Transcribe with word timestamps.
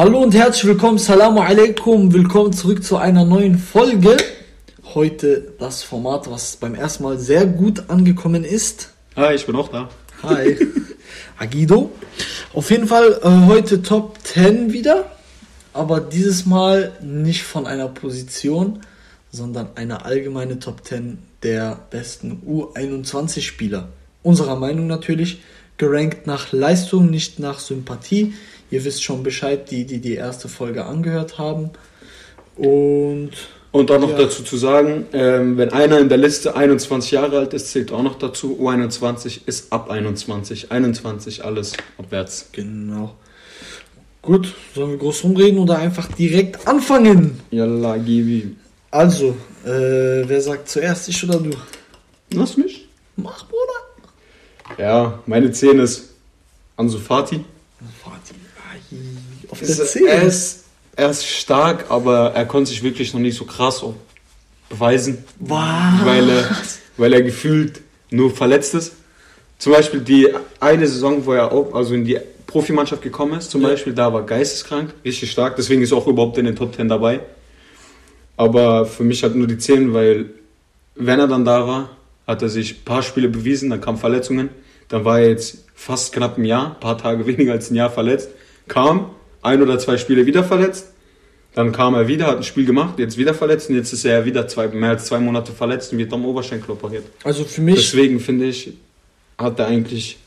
Hallo 0.00 0.22
und 0.22 0.34
herzlich 0.34 0.64
willkommen, 0.64 0.96
Salamu 0.96 1.40
alaikum, 1.40 2.14
willkommen 2.14 2.54
zurück 2.54 2.82
zu 2.82 2.96
einer 2.96 3.26
neuen 3.26 3.58
Folge. 3.58 4.16
Heute 4.94 5.52
das 5.58 5.82
Format, 5.82 6.30
was 6.30 6.56
beim 6.56 6.74
ersten 6.74 7.02
Mal 7.02 7.18
sehr 7.18 7.44
gut 7.44 7.90
angekommen 7.90 8.42
ist. 8.42 8.94
Hi, 9.14 9.34
ich 9.34 9.44
bin 9.44 9.54
auch 9.56 9.68
da. 9.68 9.90
Hi, 10.22 10.56
Agido. 11.38 11.90
Auf 12.54 12.70
jeden 12.70 12.86
Fall 12.86 13.20
äh, 13.22 13.46
heute 13.46 13.82
Top 13.82 14.16
10 14.22 14.72
wieder, 14.72 15.04
aber 15.74 16.00
dieses 16.00 16.46
Mal 16.46 16.92
nicht 17.02 17.42
von 17.42 17.66
einer 17.66 17.88
Position, 17.88 18.80
sondern 19.30 19.68
eine 19.74 20.06
allgemeine 20.06 20.60
Top 20.60 20.82
10 20.82 21.18
der 21.42 21.78
besten 21.90 22.40
U21-Spieler. 22.48 23.90
Unserer 24.22 24.56
Meinung 24.56 24.86
natürlich, 24.86 25.42
gerankt 25.76 26.26
nach 26.26 26.52
Leistung, 26.52 27.10
nicht 27.10 27.38
nach 27.38 27.58
Sympathie. 27.58 28.32
Ihr 28.70 28.84
wisst 28.84 29.02
schon 29.02 29.22
Bescheid, 29.22 29.70
die, 29.70 29.84
die 29.84 29.98
die 30.00 30.14
erste 30.14 30.48
Folge 30.48 30.84
angehört 30.84 31.38
haben. 31.38 31.70
Und 32.56 33.30
Und 33.72 33.88
dann 33.88 34.00
noch 34.00 34.10
Ja. 34.10 34.18
dazu 34.18 34.42
zu 34.42 34.56
sagen, 34.56 35.06
ähm, 35.12 35.56
wenn 35.56 35.72
einer 35.72 36.00
in 36.00 36.08
der 36.08 36.18
Liste 36.18 36.56
21 36.56 37.12
Jahre 37.12 37.38
alt 37.38 37.54
ist, 37.54 37.70
zählt 37.70 37.92
auch 37.92 38.02
noch 38.02 38.18
dazu. 38.18 38.58
U21 38.60 39.42
ist 39.46 39.72
ab 39.72 39.90
21. 39.90 40.72
21 40.72 41.44
alles 41.44 41.74
abwärts. 41.96 42.48
genau. 42.52 43.14
Gut, 44.22 44.54
sollen 44.74 44.90
wir 44.90 44.98
groß 44.98 45.22
rumreden 45.24 45.60
oder 45.60 45.78
einfach 45.78 46.08
direkt 46.12 46.66
anfangen? 46.68 47.40
Yalla, 47.52 47.96
Gibi. 47.96 48.54
Also, 48.90 49.36
äh, 49.64 49.68
wer 50.28 50.40
sagt 50.42 50.68
zuerst, 50.68 51.08
ich 51.08 51.22
oder 51.24 51.38
du? 51.38 51.50
Lass 52.34 52.56
mich. 52.56 52.86
Mach, 53.16 53.46
Bruder. 53.46 54.78
Ja, 54.78 55.20
meine 55.26 55.52
10 55.52 55.78
ist 55.78 56.10
Ansu 56.76 56.98
Fati. 56.98 57.44
Auf 59.50 59.58
der 59.58 59.68
Ist, 59.68 59.92
10. 59.92 60.06
er, 60.06 60.22
ist, 60.22 60.64
er 60.96 61.10
ist 61.10 61.26
stark, 61.26 61.86
aber 61.90 62.32
er 62.34 62.46
konnte 62.46 62.70
sich 62.70 62.82
wirklich 62.82 63.12
noch 63.12 63.20
nicht 63.20 63.36
so 63.36 63.44
krass 63.44 63.84
beweisen. 64.68 65.24
Was? 65.38 66.04
Weil 66.04 66.28
er, 66.30 66.56
weil 66.96 67.12
er 67.12 67.22
gefühlt 67.22 67.80
nur 68.10 68.30
verletzt 68.34 68.74
ist. 68.74 68.92
Zum 69.58 69.72
Beispiel 69.72 70.00
die 70.00 70.28
eine 70.58 70.86
Saison, 70.86 71.24
wo 71.26 71.32
er 71.32 71.52
auch, 71.52 71.74
also 71.74 71.94
in 71.94 72.04
die 72.04 72.18
Profimannschaft 72.46 73.02
gekommen 73.02 73.38
ist, 73.38 73.50
zum 73.50 73.62
Ja. 73.62 73.68
Beispiel, 73.68 73.92
da 73.92 74.12
war 74.12 74.24
geisteskrank, 74.24 74.94
richtig 75.04 75.30
stark, 75.30 75.56
deswegen 75.56 75.82
ist 75.82 75.92
er 75.92 75.98
auch 75.98 76.06
überhaupt 76.06 76.38
in 76.38 76.46
den 76.46 76.56
Top 76.56 76.74
10 76.74 76.88
dabei. 76.88 77.20
Aber 78.36 78.86
für 78.86 79.04
mich 79.04 79.22
hat 79.22 79.34
nur 79.34 79.46
die 79.46 79.58
10, 79.58 79.92
weil 79.92 80.30
wenn 80.94 81.20
er 81.20 81.28
dann 81.28 81.44
da 81.44 81.66
war, 81.66 81.90
hat 82.26 82.42
er 82.42 82.48
sich 82.48 82.78
ein 82.80 82.84
paar 82.84 83.02
Spiele 83.02 83.28
bewiesen, 83.28 83.70
dann 83.70 83.80
kamen 83.80 83.98
Verletzungen, 83.98 84.48
dann 84.88 85.04
war 85.04 85.20
er 85.20 85.28
jetzt 85.28 85.64
fast 85.74 86.12
knapp 86.12 86.38
ein 86.38 86.44
Jahr, 86.44 86.74
ein 86.74 86.80
paar 86.80 86.96
Tage 86.98 87.26
weniger 87.26 87.52
als 87.52 87.70
ein 87.70 87.74
Jahr 87.76 87.90
verletzt, 87.90 88.30
kam, 88.66 89.10
ein 89.42 89.62
oder 89.62 89.78
zwei 89.78 89.96
Spiele 89.96 90.26
wieder 90.26 90.44
verletzt, 90.44 90.92
dann 91.54 91.72
kam 91.72 91.94
er 91.94 92.06
wieder, 92.06 92.26
hat 92.26 92.36
ein 92.38 92.42
Spiel 92.44 92.64
gemacht, 92.64 92.98
jetzt 92.98 93.16
wieder 93.16 93.34
verletzt 93.34 93.70
und 93.70 93.76
jetzt 93.76 93.92
ist 93.92 94.04
er 94.04 94.24
wieder 94.24 94.46
zwei, 94.46 94.68
mehr 94.68 94.90
als 94.90 95.06
zwei 95.06 95.18
Monate 95.18 95.52
verletzt 95.52 95.92
und 95.92 95.98
wird 95.98 96.12
am 96.12 96.24
Oberschenkel 96.24 96.70
operiert. 96.70 97.04
Also 97.24 97.44
für 97.44 97.60
mich, 97.60 97.76
Deswegen 97.76 98.20
finde 98.20 98.46
ich, 98.46 98.72
hat 99.36 99.58
er 99.58 99.66
eigentlich, 99.66 100.18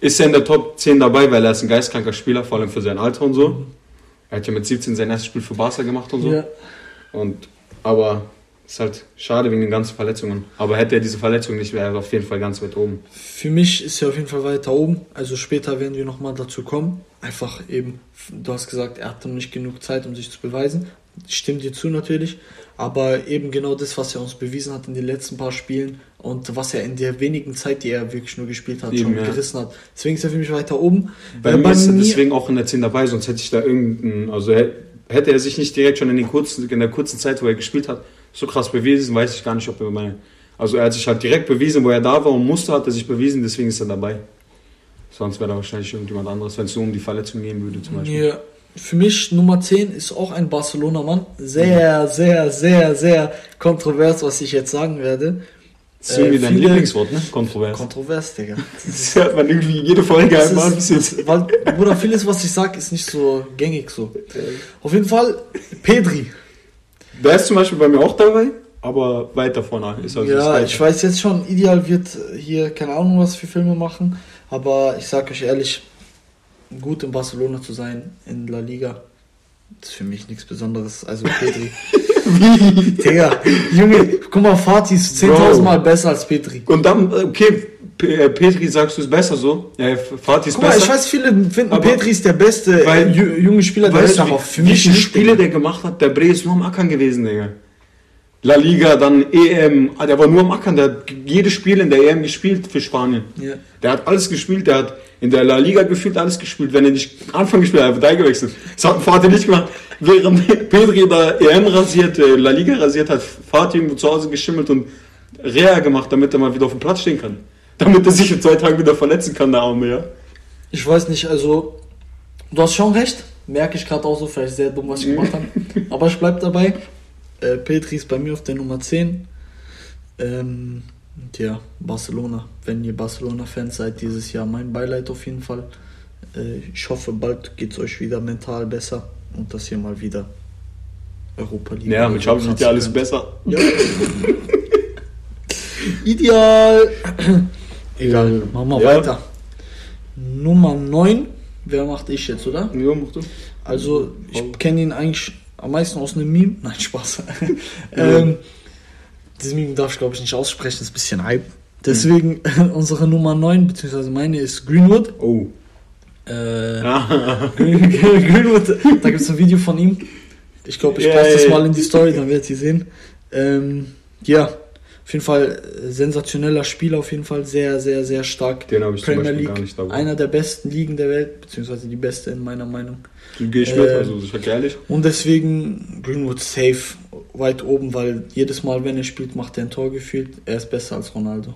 ist 0.00 0.18
er 0.18 0.26
in 0.26 0.32
der 0.32 0.44
Top 0.44 0.78
10 0.78 0.98
dabei, 0.98 1.30
weil 1.30 1.44
er 1.44 1.52
ist 1.52 1.62
ein 1.62 1.68
geistkranker 1.68 2.12
Spieler, 2.12 2.42
vor 2.42 2.58
allem 2.58 2.68
für 2.68 2.82
sein 2.82 2.98
Alter 2.98 3.22
und 3.22 3.34
so. 3.34 3.64
Er 4.28 4.38
hat 4.38 4.46
ja 4.46 4.52
mit 4.52 4.66
17 4.66 4.96
sein 4.96 5.10
erstes 5.10 5.26
Spiel 5.26 5.42
für 5.42 5.54
Barca 5.54 5.82
gemacht 5.82 6.12
und 6.12 6.22
so. 6.22 6.32
ja, 6.32 6.44
Und, 7.12 7.48
aber 7.84 8.22
ist 8.66 8.80
halt 8.80 9.04
schade 9.16 9.50
wegen 9.50 9.60
den 9.60 9.70
ganzen 9.70 9.94
Verletzungen. 9.94 10.44
Aber 10.58 10.76
hätte 10.76 10.96
er 10.96 11.00
diese 11.00 11.18
Verletzung 11.18 11.56
nicht, 11.56 11.72
wäre 11.72 11.92
er 11.92 11.98
auf 11.98 12.12
jeden 12.12 12.26
Fall 12.26 12.40
ganz 12.40 12.60
weit 12.62 12.76
oben. 12.76 13.00
für 13.12 13.50
mich 13.50 13.84
ist 13.84 14.02
er 14.02 14.08
auf 14.08 14.16
jeden 14.16 14.26
Fall 14.28 14.42
weiter 14.44 14.72
oben. 14.72 15.02
Also 15.14 15.36
später 15.36 15.78
werden 15.80 15.94
wir 15.96 16.04
nochmal 16.04 16.34
dazu 16.34 16.62
kommen. 16.64 17.00
Einfach 17.20 17.62
eben, 17.68 18.00
du 18.30 18.52
hast 18.52 18.68
gesagt, 18.68 18.98
er 18.98 19.10
hatte 19.10 19.28
noch 19.28 19.36
nicht 19.36 19.52
genug 19.52 19.82
Zeit, 19.82 20.04
um 20.06 20.14
sich 20.16 20.30
zu 20.30 20.38
beweisen. 20.40 20.86
Ich 21.28 21.36
stimme 21.36 21.60
dir 21.60 21.72
zu 21.72 21.88
natürlich. 21.88 22.38
Aber 22.76 23.26
eben 23.26 23.50
genau 23.50 23.74
das, 23.74 23.96
was 23.96 24.14
er 24.14 24.20
uns 24.20 24.34
bewiesen 24.34 24.74
hat 24.74 24.86
in 24.86 24.92
den 24.94 25.06
letzten 25.06 25.38
paar 25.38 25.50
Spielen 25.52 26.00
und 26.18 26.54
was 26.56 26.74
er 26.74 26.84
in 26.84 26.96
der 26.96 27.20
wenigen 27.20 27.54
Zeit, 27.54 27.84
die 27.84 27.90
er 27.90 28.12
wirklich 28.12 28.36
nur 28.36 28.46
gespielt 28.46 28.82
hat, 28.82 28.92
Eben, 28.92 29.02
schon 29.04 29.16
ja. 29.16 29.24
gerissen 29.24 29.60
hat. 29.60 29.72
Deswegen 29.96 30.16
ist 30.16 30.24
er 30.24 30.30
für 30.30 30.36
mich 30.36 30.52
weiter 30.52 30.78
oben. 30.78 31.10
Bei 31.42 31.52
Äh, 31.52 31.56
mir 31.56 31.70
ist 31.72 31.86
er 31.86 31.94
deswegen 31.94 32.32
auch 32.32 32.50
in 32.50 32.56
der 32.56 32.66
10 32.66 32.82
dabei, 32.82 33.06
sonst 33.06 33.28
hätte 33.28 33.40
ich 33.40 33.48
da 33.48 33.62
irgendeinen, 33.62 34.28
also 34.28 34.52
hä- 34.52 34.72
hätte 35.08 35.30
er 35.32 35.38
sich 35.38 35.56
nicht 35.56 35.74
direkt 35.74 35.96
schon 35.98 36.10
in, 36.10 36.26
kurzen, 36.28 36.68
in 36.68 36.80
der 36.80 36.90
kurzen 36.90 37.18
Zeit, 37.18 37.40
wo 37.42 37.46
er 37.46 37.54
gespielt 37.54 37.88
hat, 37.88 38.04
so 38.36 38.46
krass 38.46 38.70
bewiesen, 38.70 39.14
weiß 39.14 39.34
ich 39.34 39.42
gar 39.44 39.54
nicht, 39.54 39.68
ob 39.68 39.80
er 39.80 39.90
meine. 39.90 40.16
Also 40.58 40.76
er 40.76 40.84
hat 40.84 40.92
sich 40.92 41.06
halt 41.08 41.22
direkt 41.22 41.46
bewiesen, 41.46 41.82
wo 41.82 41.90
er 41.90 42.00
da 42.00 42.12
war 42.24 42.32
und 42.32 42.44
musste, 42.46 42.72
hat 42.72 42.86
er 42.86 42.92
sich 42.92 43.06
bewiesen, 43.06 43.42
deswegen 43.42 43.68
ist 43.68 43.80
er 43.80 43.86
dabei. 43.86 44.18
Sonst 45.10 45.40
wäre 45.40 45.50
da 45.50 45.56
wahrscheinlich 45.56 45.92
irgendjemand 45.92 46.28
anderes, 46.28 46.56
wenn 46.58 46.66
es 46.66 46.76
nur 46.76 46.84
um 46.84 46.92
die 46.92 46.98
Verletzung 46.98 47.42
gehen 47.42 47.62
würde 47.62 47.80
zum 47.82 47.96
Beispiel. 47.96 48.24
Ja, 48.26 48.38
für 48.76 48.96
mich 48.96 49.32
Nummer 49.32 49.58
10 49.60 49.92
ist 49.92 50.12
auch 50.12 50.32
ein 50.32 50.48
Barcelona-Mann. 50.50 51.24
Sehr, 51.38 52.06
sehr, 52.08 52.50
sehr, 52.50 52.94
sehr 52.94 53.32
kontrovers, 53.58 54.22
was 54.22 54.40
ich 54.42 54.52
jetzt 54.52 54.70
sagen 54.70 54.98
werde. 54.98 55.40
Das 55.98 56.10
ist 56.10 56.18
irgendwie 56.18 56.36
Äh, 56.36 56.40
dein 56.40 56.58
Lieblingswort, 56.58 57.10
ne? 57.12 57.22
Kontrovers. 57.30 57.76
Kontrovers, 57.78 58.34
Digga. 58.34 58.56
Das 58.84 59.14
hört 59.14 59.34
man 59.34 59.48
irgendwie 59.48 59.80
jede 59.80 60.02
Folge 60.02 60.38
einmal 60.42 60.66
ein 60.66 60.74
bisschen. 60.74 61.02
weil, 61.26 61.46
Bruder, 61.76 61.96
vieles, 61.96 62.26
was 62.26 62.44
ich 62.44 62.52
sag, 62.52 62.76
ist 62.76 62.92
nicht 62.92 63.06
so 63.06 63.46
gängig 63.56 63.88
so. 63.90 64.12
Auf 64.82 64.92
jeden 64.92 65.06
Fall, 65.06 65.36
Pedri. 65.82 66.26
Der 67.22 67.36
ist 67.36 67.46
zum 67.46 67.56
Beispiel 67.56 67.78
bei 67.78 67.88
mir 67.88 68.00
auch 68.00 68.16
dabei, 68.16 68.48
aber 68.82 69.30
weiter 69.34 69.62
vorne 69.62 69.96
ist 70.04 70.16
also 70.16 70.30
Ja, 70.30 70.60
ich 70.60 70.78
weiß 70.78 71.02
jetzt 71.02 71.20
schon, 71.20 71.46
ideal 71.48 71.86
wird 71.88 72.06
hier 72.36 72.70
keine 72.70 72.94
Ahnung, 72.94 73.18
was 73.18 73.36
für 73.36 73.46
Filme 73.46 73.74
machen. 73.74 74.18
Aber 74.50 74.96
ich 74.98 75.08
sag 75.08 75.30
euch 75.30 75.42
ehrlich, 75.42 75.82
gut 76.80 77.02
in 77.02 77.10
Barcelona 77.10 77.60
zu 77.60 77.72
sein, 77.72 78.12
in 78.26 78.46
La 78.46 78.60
Liga, 78.60 79.02
ist 79.82 79.92
für 79.92 80.04
mich 80.04 80.28
nichts 80.28 80.44
Besonderes. 80.44 81.04
Also 81.04 81.26
Pedri. 81.38 81.70
Digga, 83.04 83.40
Junge, 83.72 84.18
guck 84.30 84.42
mal, 84.42 84.56
Fatih 84.56 84.96
ist 84.96 85.22
10.000 85.22 85.28
Bro. 85.28 85.62
Mal 85.62 85.80
besser 85.80 86.10
als 86.10 86.26
Pedri. 86.26 86.62
Und 86.66 86.84
dann, 86.84 87.10
äh, 87.12 87.24
okay, 87.24 87.66
P 87.98 88.06
äh, 88.14 88.28
Petri 88.28 88.66
sagst 88.68 88.98
du 88.98 89.02
ist 89.02 89.10
besser 89.10 89.36
so. 89.36 89.72
Ja, 89.78 89.96
Fatih 89.96 90.48
ist 90.50 90.54
Guck 90.56 90.64
mal, 90.64 90.68
besser. 90.70 90.84
ich 90.84 90.88
weiß, 90.90 91.06
viele 91.06 91.28
finden 91.50 91.72
Aber- 91.72 91.80
Pedri 91.88 92.10
ist 92.10 92.24
der 92.24 92.34
beste 92.34 92.84
Weil- 92.84 93.08
äh, 93.08 93.12
ju- 93.12 93.36
junge 93.38 93.62
Spieler 93.62 93.88
der 93.90 94.02
Welt, 94.02 94.18
aber 94.18 94.38
wie, 94.38 94.42
für 94.42 94.62
mich 94.62 94.82
viele 94.82 94.94
nicht, 94.94 95.02
Spiele 95.04 95.36
der 95.36 95.48
gemacht 95.48 95.82
hat? 95.84 96.00
Der 96.02 96.10
Bre 96.10 96.26
ist 96.26 96.44
nur 96.44 96.54
am 96.54 96.62
Ackern 96.62 96.88
gewesen, 96.88 97.24
Digga. 97.24 97.48
La 98.42 98.56
Liga, 98.56 98.94
dann 98.96 99.24
EM, 99.32 99.90
ah, 99.98 100.06
der 100.06 100.18
war 100.18 100.26
nur 100.28 100.40
am 100.40 100.50
Ackern, 100.52 100.76
der 100.76 100.84
hat 100.84 101.04
jedes 101.24 101.54
Spiel 101.54 101.80
in 101.80 101.90
der 101.90 102.00
EM 102.10 102.22
gespielt 102.22 102.66
für 102.70 102.80
Spanien. 102.80 103.24
Ja. 103.40 103.54
Der 103.82 103.90
hat 103.92 104.06
alles 104.06 104.28
gespielt, 104.28 104.66
der 104.66 104.74
hat 104.76 104.96
in 105.20 105.30
der 105.30 105.42
La 105.42 105.56
Liga 105.56 105.82
gefühlt 105.82 106.16
alles 106.18 106.38
gespielt. 106.38 106.72
Wenn 106.72 106.84
er 106.84 106.90
nicht 106.92 107.10
Anfang 107.32 107.60
gespielt 107.62 107.82
hat, 107.82 107.94
hat 107.96 108.04
er 108.04 108.14
gewechselt. 108.16 108.52
Das 108.76 108.84
hat 108.84 109.02
Fatih 109.02 109.28
nicht 109.30 109.46
gemacht. 109.46 109.68
Während 110.00 110.46
Pedri 110.68 111.08
da 111.08 111.30
EM 111.38 111.66
rasiert, 111.66 112.18
äh, 112.18 112.36
La 112.36 112.50
Liga 112.50 112.76
rasiert, 112.76 113.08
hat 113.10 113.22
Fatih 113.22 113.78
irgendwo 113.78 113.96
zu 113.96 114.06
Hause 114.08 114.28
geschimmelt 114.28 114.68
und 114.70 114.86
Reha 115.42 115.78
gemacht, 115.80 116.12
damit 116.12 116.32
er 116.34 116.38
mal 116.38 116.54
wieder 116.54 116.66
auf 116.66 116.72
dem 116.72 116.78
Platz 116.80 117.00
stehen 117.00 117.20
kann. 117.20 117.38
Damit 117.78 118.06
er 118.06 118.12
sich 118.12 118.32
in 118.32 118.40
zwei 118.40 118.56
Tagen 118.56 118.78
wieder 118.78 118.94
verletzen 118.94 119.34
kann, 119.34 119.52
der 119.52 119.60
Arme, 119.60 119.88
ja. 119.88 120.04
Ich 120.70 120.86
weiß 120.86 121.08
nicht, 121.08 121.26
also 121.26 121.78
du 122.50 122.62
hast 122.62 122.74
schon 122.74 122.92
recht, 122.92 123.24
merke 123.46 123.76
ich 123.76 123.86
gerade 123.86 124.04
auch 124.04 124.18
so, 124.18 124.26
vielleicht 124.26 124.56
sehr 124.56 124.70
dumm, 124.70 124.88
was 124.88 125.00
ich 125.00 125.14
gemacht 125.14 125.32
habe. 125.32 125.44
Aber 125.90 126.06
ich 126.06 126.18
bleib 126.18 126.40
dabei. 126.40 126.74
Äh, 127.40 127.56
Petri 127.58 127.96
ist 127.96 128.08
bei 128.08 128.18
mir 128.18 128.32
auf 128.32 128.42
der 128.42 128.54
Nummer 128.54 128.80
10. 128.80 129.28
Ähm, 130.18 130.82
und 131.16 131.38
ja, 131.38 131.60
Barcelona. 131.80 132.46
Wenn 132.64 132.82
ihr 132.84 132.96
Barcelona-Fans 132.96 133.76
seid 133.76 134.00
dieses 134.00 134.32
Jahr, 134.32 134.46
mein 134.46 134.72
Beileid 134.72 135.10
auf 135.10 135.26
jeden 135.26 135.42
Fall. 135.42 135.64
Äh, 136.34 136.58
ich 136.72 136.88
hoffe, 136.88 137.12
bald 137.12 137.56
geht 137.56 137.72
es 137.72 137.78
euch 137.78 138.00
wieder 138.00 138.20
mental 138.20 138.66
besser 138.66 139.08
und 139.36 139.52
dass 139.52 139.70
ihr 139.70 139.78
mal 139.78 140.00
wieder 140.00 140.26
Europa 141.36 141.74
League. 141.74 141.88
Ja, 141.88 142.08
mit 142.08 142.22
Xavi 142.22 142.46
wird 142.46 142.60
ja 142.60 142.68
alles 142.68 142.92
besser. 142.92 143.32
Ja. 143.44 143.58
Ideal. 146.04 146.88
Egal, 147.98 148.42
machen 148.52 148.68
wir 148.70 148.80
Ja. 148.82 148.96
weiter. 148.98 149.18
Nummer 150.16 150.74
9. 150.74 151.26
Wer 151.64 151.84
macht 151.84 152.08
ich 152.10 152.28
jetzt, 152.28 152.46
oder? 152.46 152.70
Ja, 152.74 152.94
mach 152.94 153.10
du. 153.12 153.20
Also, 153.64 154.12
ich 154.32 154.58
kenne 154.58 154.82
ihn 154.82 154.92
eigentlich 154.92 155.32
am 155.56 155.72
meisten 155.72 155.98
aus 155.98 156.14
einem 156.16 156.30
Meme. 156.30 156.56
Nein, 156.62 156.78
Spaß. 156.78 157.22
ähm, 157.92 158.36
dieses 159.40 159.54
Meme 159.54 159.74
darf 159.74 159.92
ich, 159.92 159.98
glaube 159.98 160.14
ich, 160.14 160.20
nicht 160.20 160.34
aussprechen, 160.34 160.80
ist 160.82 160.90
ein 160.90 160.92
bisschen 160.94 161.24
Hype. 161.24 161.44
Deswegen, 161.84 162.40
unsere 162.74 163.06
Nummer 163.08 163.34
9, 163.34 163.66
beziehungsweise 163.66 164.10
meine 164.10 164.38
ist 164.38 164.66
Greenwood. 164.66 165.14
Oh. 165.18 165.46
Äh, 166.28 166.80
Ja. 166.82 167.52
Green- 167.56 167.90
Greenwood, 167.90 168.68
da 169.02 169.10
gibt 169.10 169.20
es 169.20 169.28
ein 169.30 169.38
Video 169.38 169.58
von 169.58 169.78
ihm. 169.78 169.98
Ich 170.64 170.78
glaube, 170.80 171.00
ich 171.00 171.06
Ja, 171.06 171.14
poste 171.14 171.32
das 171.34 171.44
ja, 171.44 171.50
mal 171.50 171.60
ja. 171.60 171.66
in 171.66 171.72
die 171.72 171.82
Story, 171.82 172.12
dann 172.12 172.28
werdet 172.28 172.48
ihr 172.50 172.56
sehen. 172.56 172.86
Ähm, 173.32 173.86
ja, 174.22 174.50
auf 175.06 175.12
jeden 175.12 175.24
Fall 175.24 175.62
äh, 175.86 175.92
sensationeller 175.92 176.64
Spieler, 176.64 176.98
auf 176.98 177.12
jeden 177.12 177.22
Fall 177.22 177.44
sehr, 177.46 177.78
sehr, 177.78 178.04
sehr 178.04 178.24
stark. 178.24 178.66
Den 178.66 178.82
habe 178.82 178.96
ich 178.96 179.04
Premier 179.04 179.30
League, 179.30 179.46
gar 179.46 179.58
nicht 179.60 179.78
dabei. 179.78 179.94
einer 179.94 180.16
der 180.16 180.26
besten 180.26 180.68
Ligen 180.70 180.96
der 180.96 181.08
Welt, 181.08 181.42
beziehungsweise 181.42 181.86
die 181.86 181.94
beste 181.94 182.32
in 182.32 182.42
meiner 182.42 182.66
Meinung. 182.66 182.96
Gehe 183.38 183.62
ich 183.62 183.76
mit, 183.76 183.86
Äh, 183.86 183.92
also 183.92 184.18
ich 184.20 184.32
sag 184.32 184.44
ehrlich. 184.48 184.76
Und 184.88 185.04
deswegen 185.04 186.00
Greenwood 186.02 186.40
safe 186.40 186.96
weit 187.34 187.62
oben, 187.64 187.94
weil 187.94 188.24
jedes 188.34 188.64
Mal, 188.64 188.84
wenn 188.84 188.96
er 188.96 189.04
spielt, 189.04 189.36
macht 189.36 189.56
er 189.58 189.64
ein 189.64 189.70
Tor 189.70 189.92
gefühlt. 189.92 190.30
Er 190.44 190.56
ist 190.56 190.70
besser 190.70 190.96
als 190.96 191.14
Ronaldo. 191.14 191.54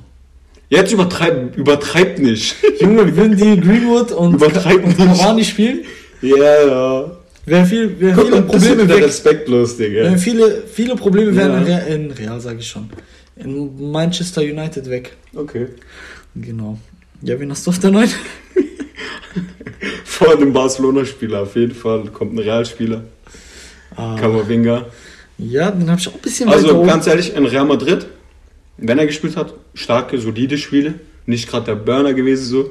Jetzt 0.69 0.93
übertreib, 0.93 1.57
übertreib 1.57 2.21
nicht. 2.21 2.55
Junge, 2.81 3.17
würden 3.17 3.37
die 3.37 3.61
Greenwood 3.61 4.13
und 4.13 4.35
Übertreib 4.35 4.77
und 4.85 4.97
nicht. 4.97 4.99
Cavani 4.99 5.45
spielen? 5.45 5.81
Ja, 6.23 6.37
ja. 6.67 7.17
Wären 7.47 7.67
viel, 7.67 7.99
wären 7.99 8.15
Guck 8.15 8.27
viele 8.29 8.43
Probleme 8.43 8.89
weg. 8.89 9.03
respektlos, 9.05 9.77
Digga. 9.77 10.03
Wären 10.03 10.19
viele, 10.19 10.63
viele 10.73 10.95
Probleme 10.95 11.35
wären 11.35 11.51
Ja. 11.51 11.59
in, 11.59 11.65
Real, 11.67 11.87
in 11.89 12.11
Real, 12.13 12.41
sage 12.41 12.59
ich 12.61 12.69
schon. 12.69 12.89
In 13.45 13.91
Manchester 13.91 14.43
United 14.43 14.89
weg. 14.89 15.17
Okay. 15.35 15.69
Genau. 16.35 16.79
Ja, 17.23 17.39
wen 17.39 17.51
hast 17.51 17.67
du 17.67 17.71
auf 17.71 17.79
der 17.79 17.91
9? 17.91 18.09
Vor 20.05 20.37
dem 20.37 20.53
Barcelona-Spieler 20.53 21.43
auf 21.43 21.57
jeden 21.57 21.75
Fall 21.75 22.05
kommt 22.09 22.35
ein 22.35 22.39
Realspieler. 22.39 23.05
Ah, 23.97 24.17
ja, 25.39 25.71
den 25.71 25.91
habe 25.91 26.01
ich 26.01 26.09
auch 26.09 26.15
ein 26.15 26.21
bisschen 26.21 26.49
Also 26.49 26.83
ganz 26.85 27.07
ehrlich, 27.07 27.35
in 27.35 27.47
Real 27.47 27.65
Madrid, 27.65 28.07
wenn 28.77 28.99
er 28.99 29.07
gespielt 29.07 29.37
hat, 29.37 29.55
starke, 29.75 30.19
solide 30.19 30.59
Spiele. 30.59 30.95
Nicht 31.27 31.49
gerade 31.49 31.67
der 31.67 31.77
Burner 31.77 32.13
gewesen 32.13 32.45
so. 32.45 32.71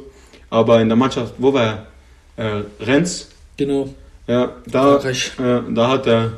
Aber 0.49 0.81
in 0.81 0.87
der 0.87 0.97
Mannschaft, 0.97 1.33
wo 1.37 1.53
war 1.53 1.87
er? 2.37 2.61
Äh, 2.79 2.83
Renz. 2.83 3.29
Genau. 3.57 3.93
Ja, 4.27 4.55
da, 4.67 4.97
äh, 4.97 5.61
da 5.73 5.89
hat 5.89 6.07
er 6.07 6.33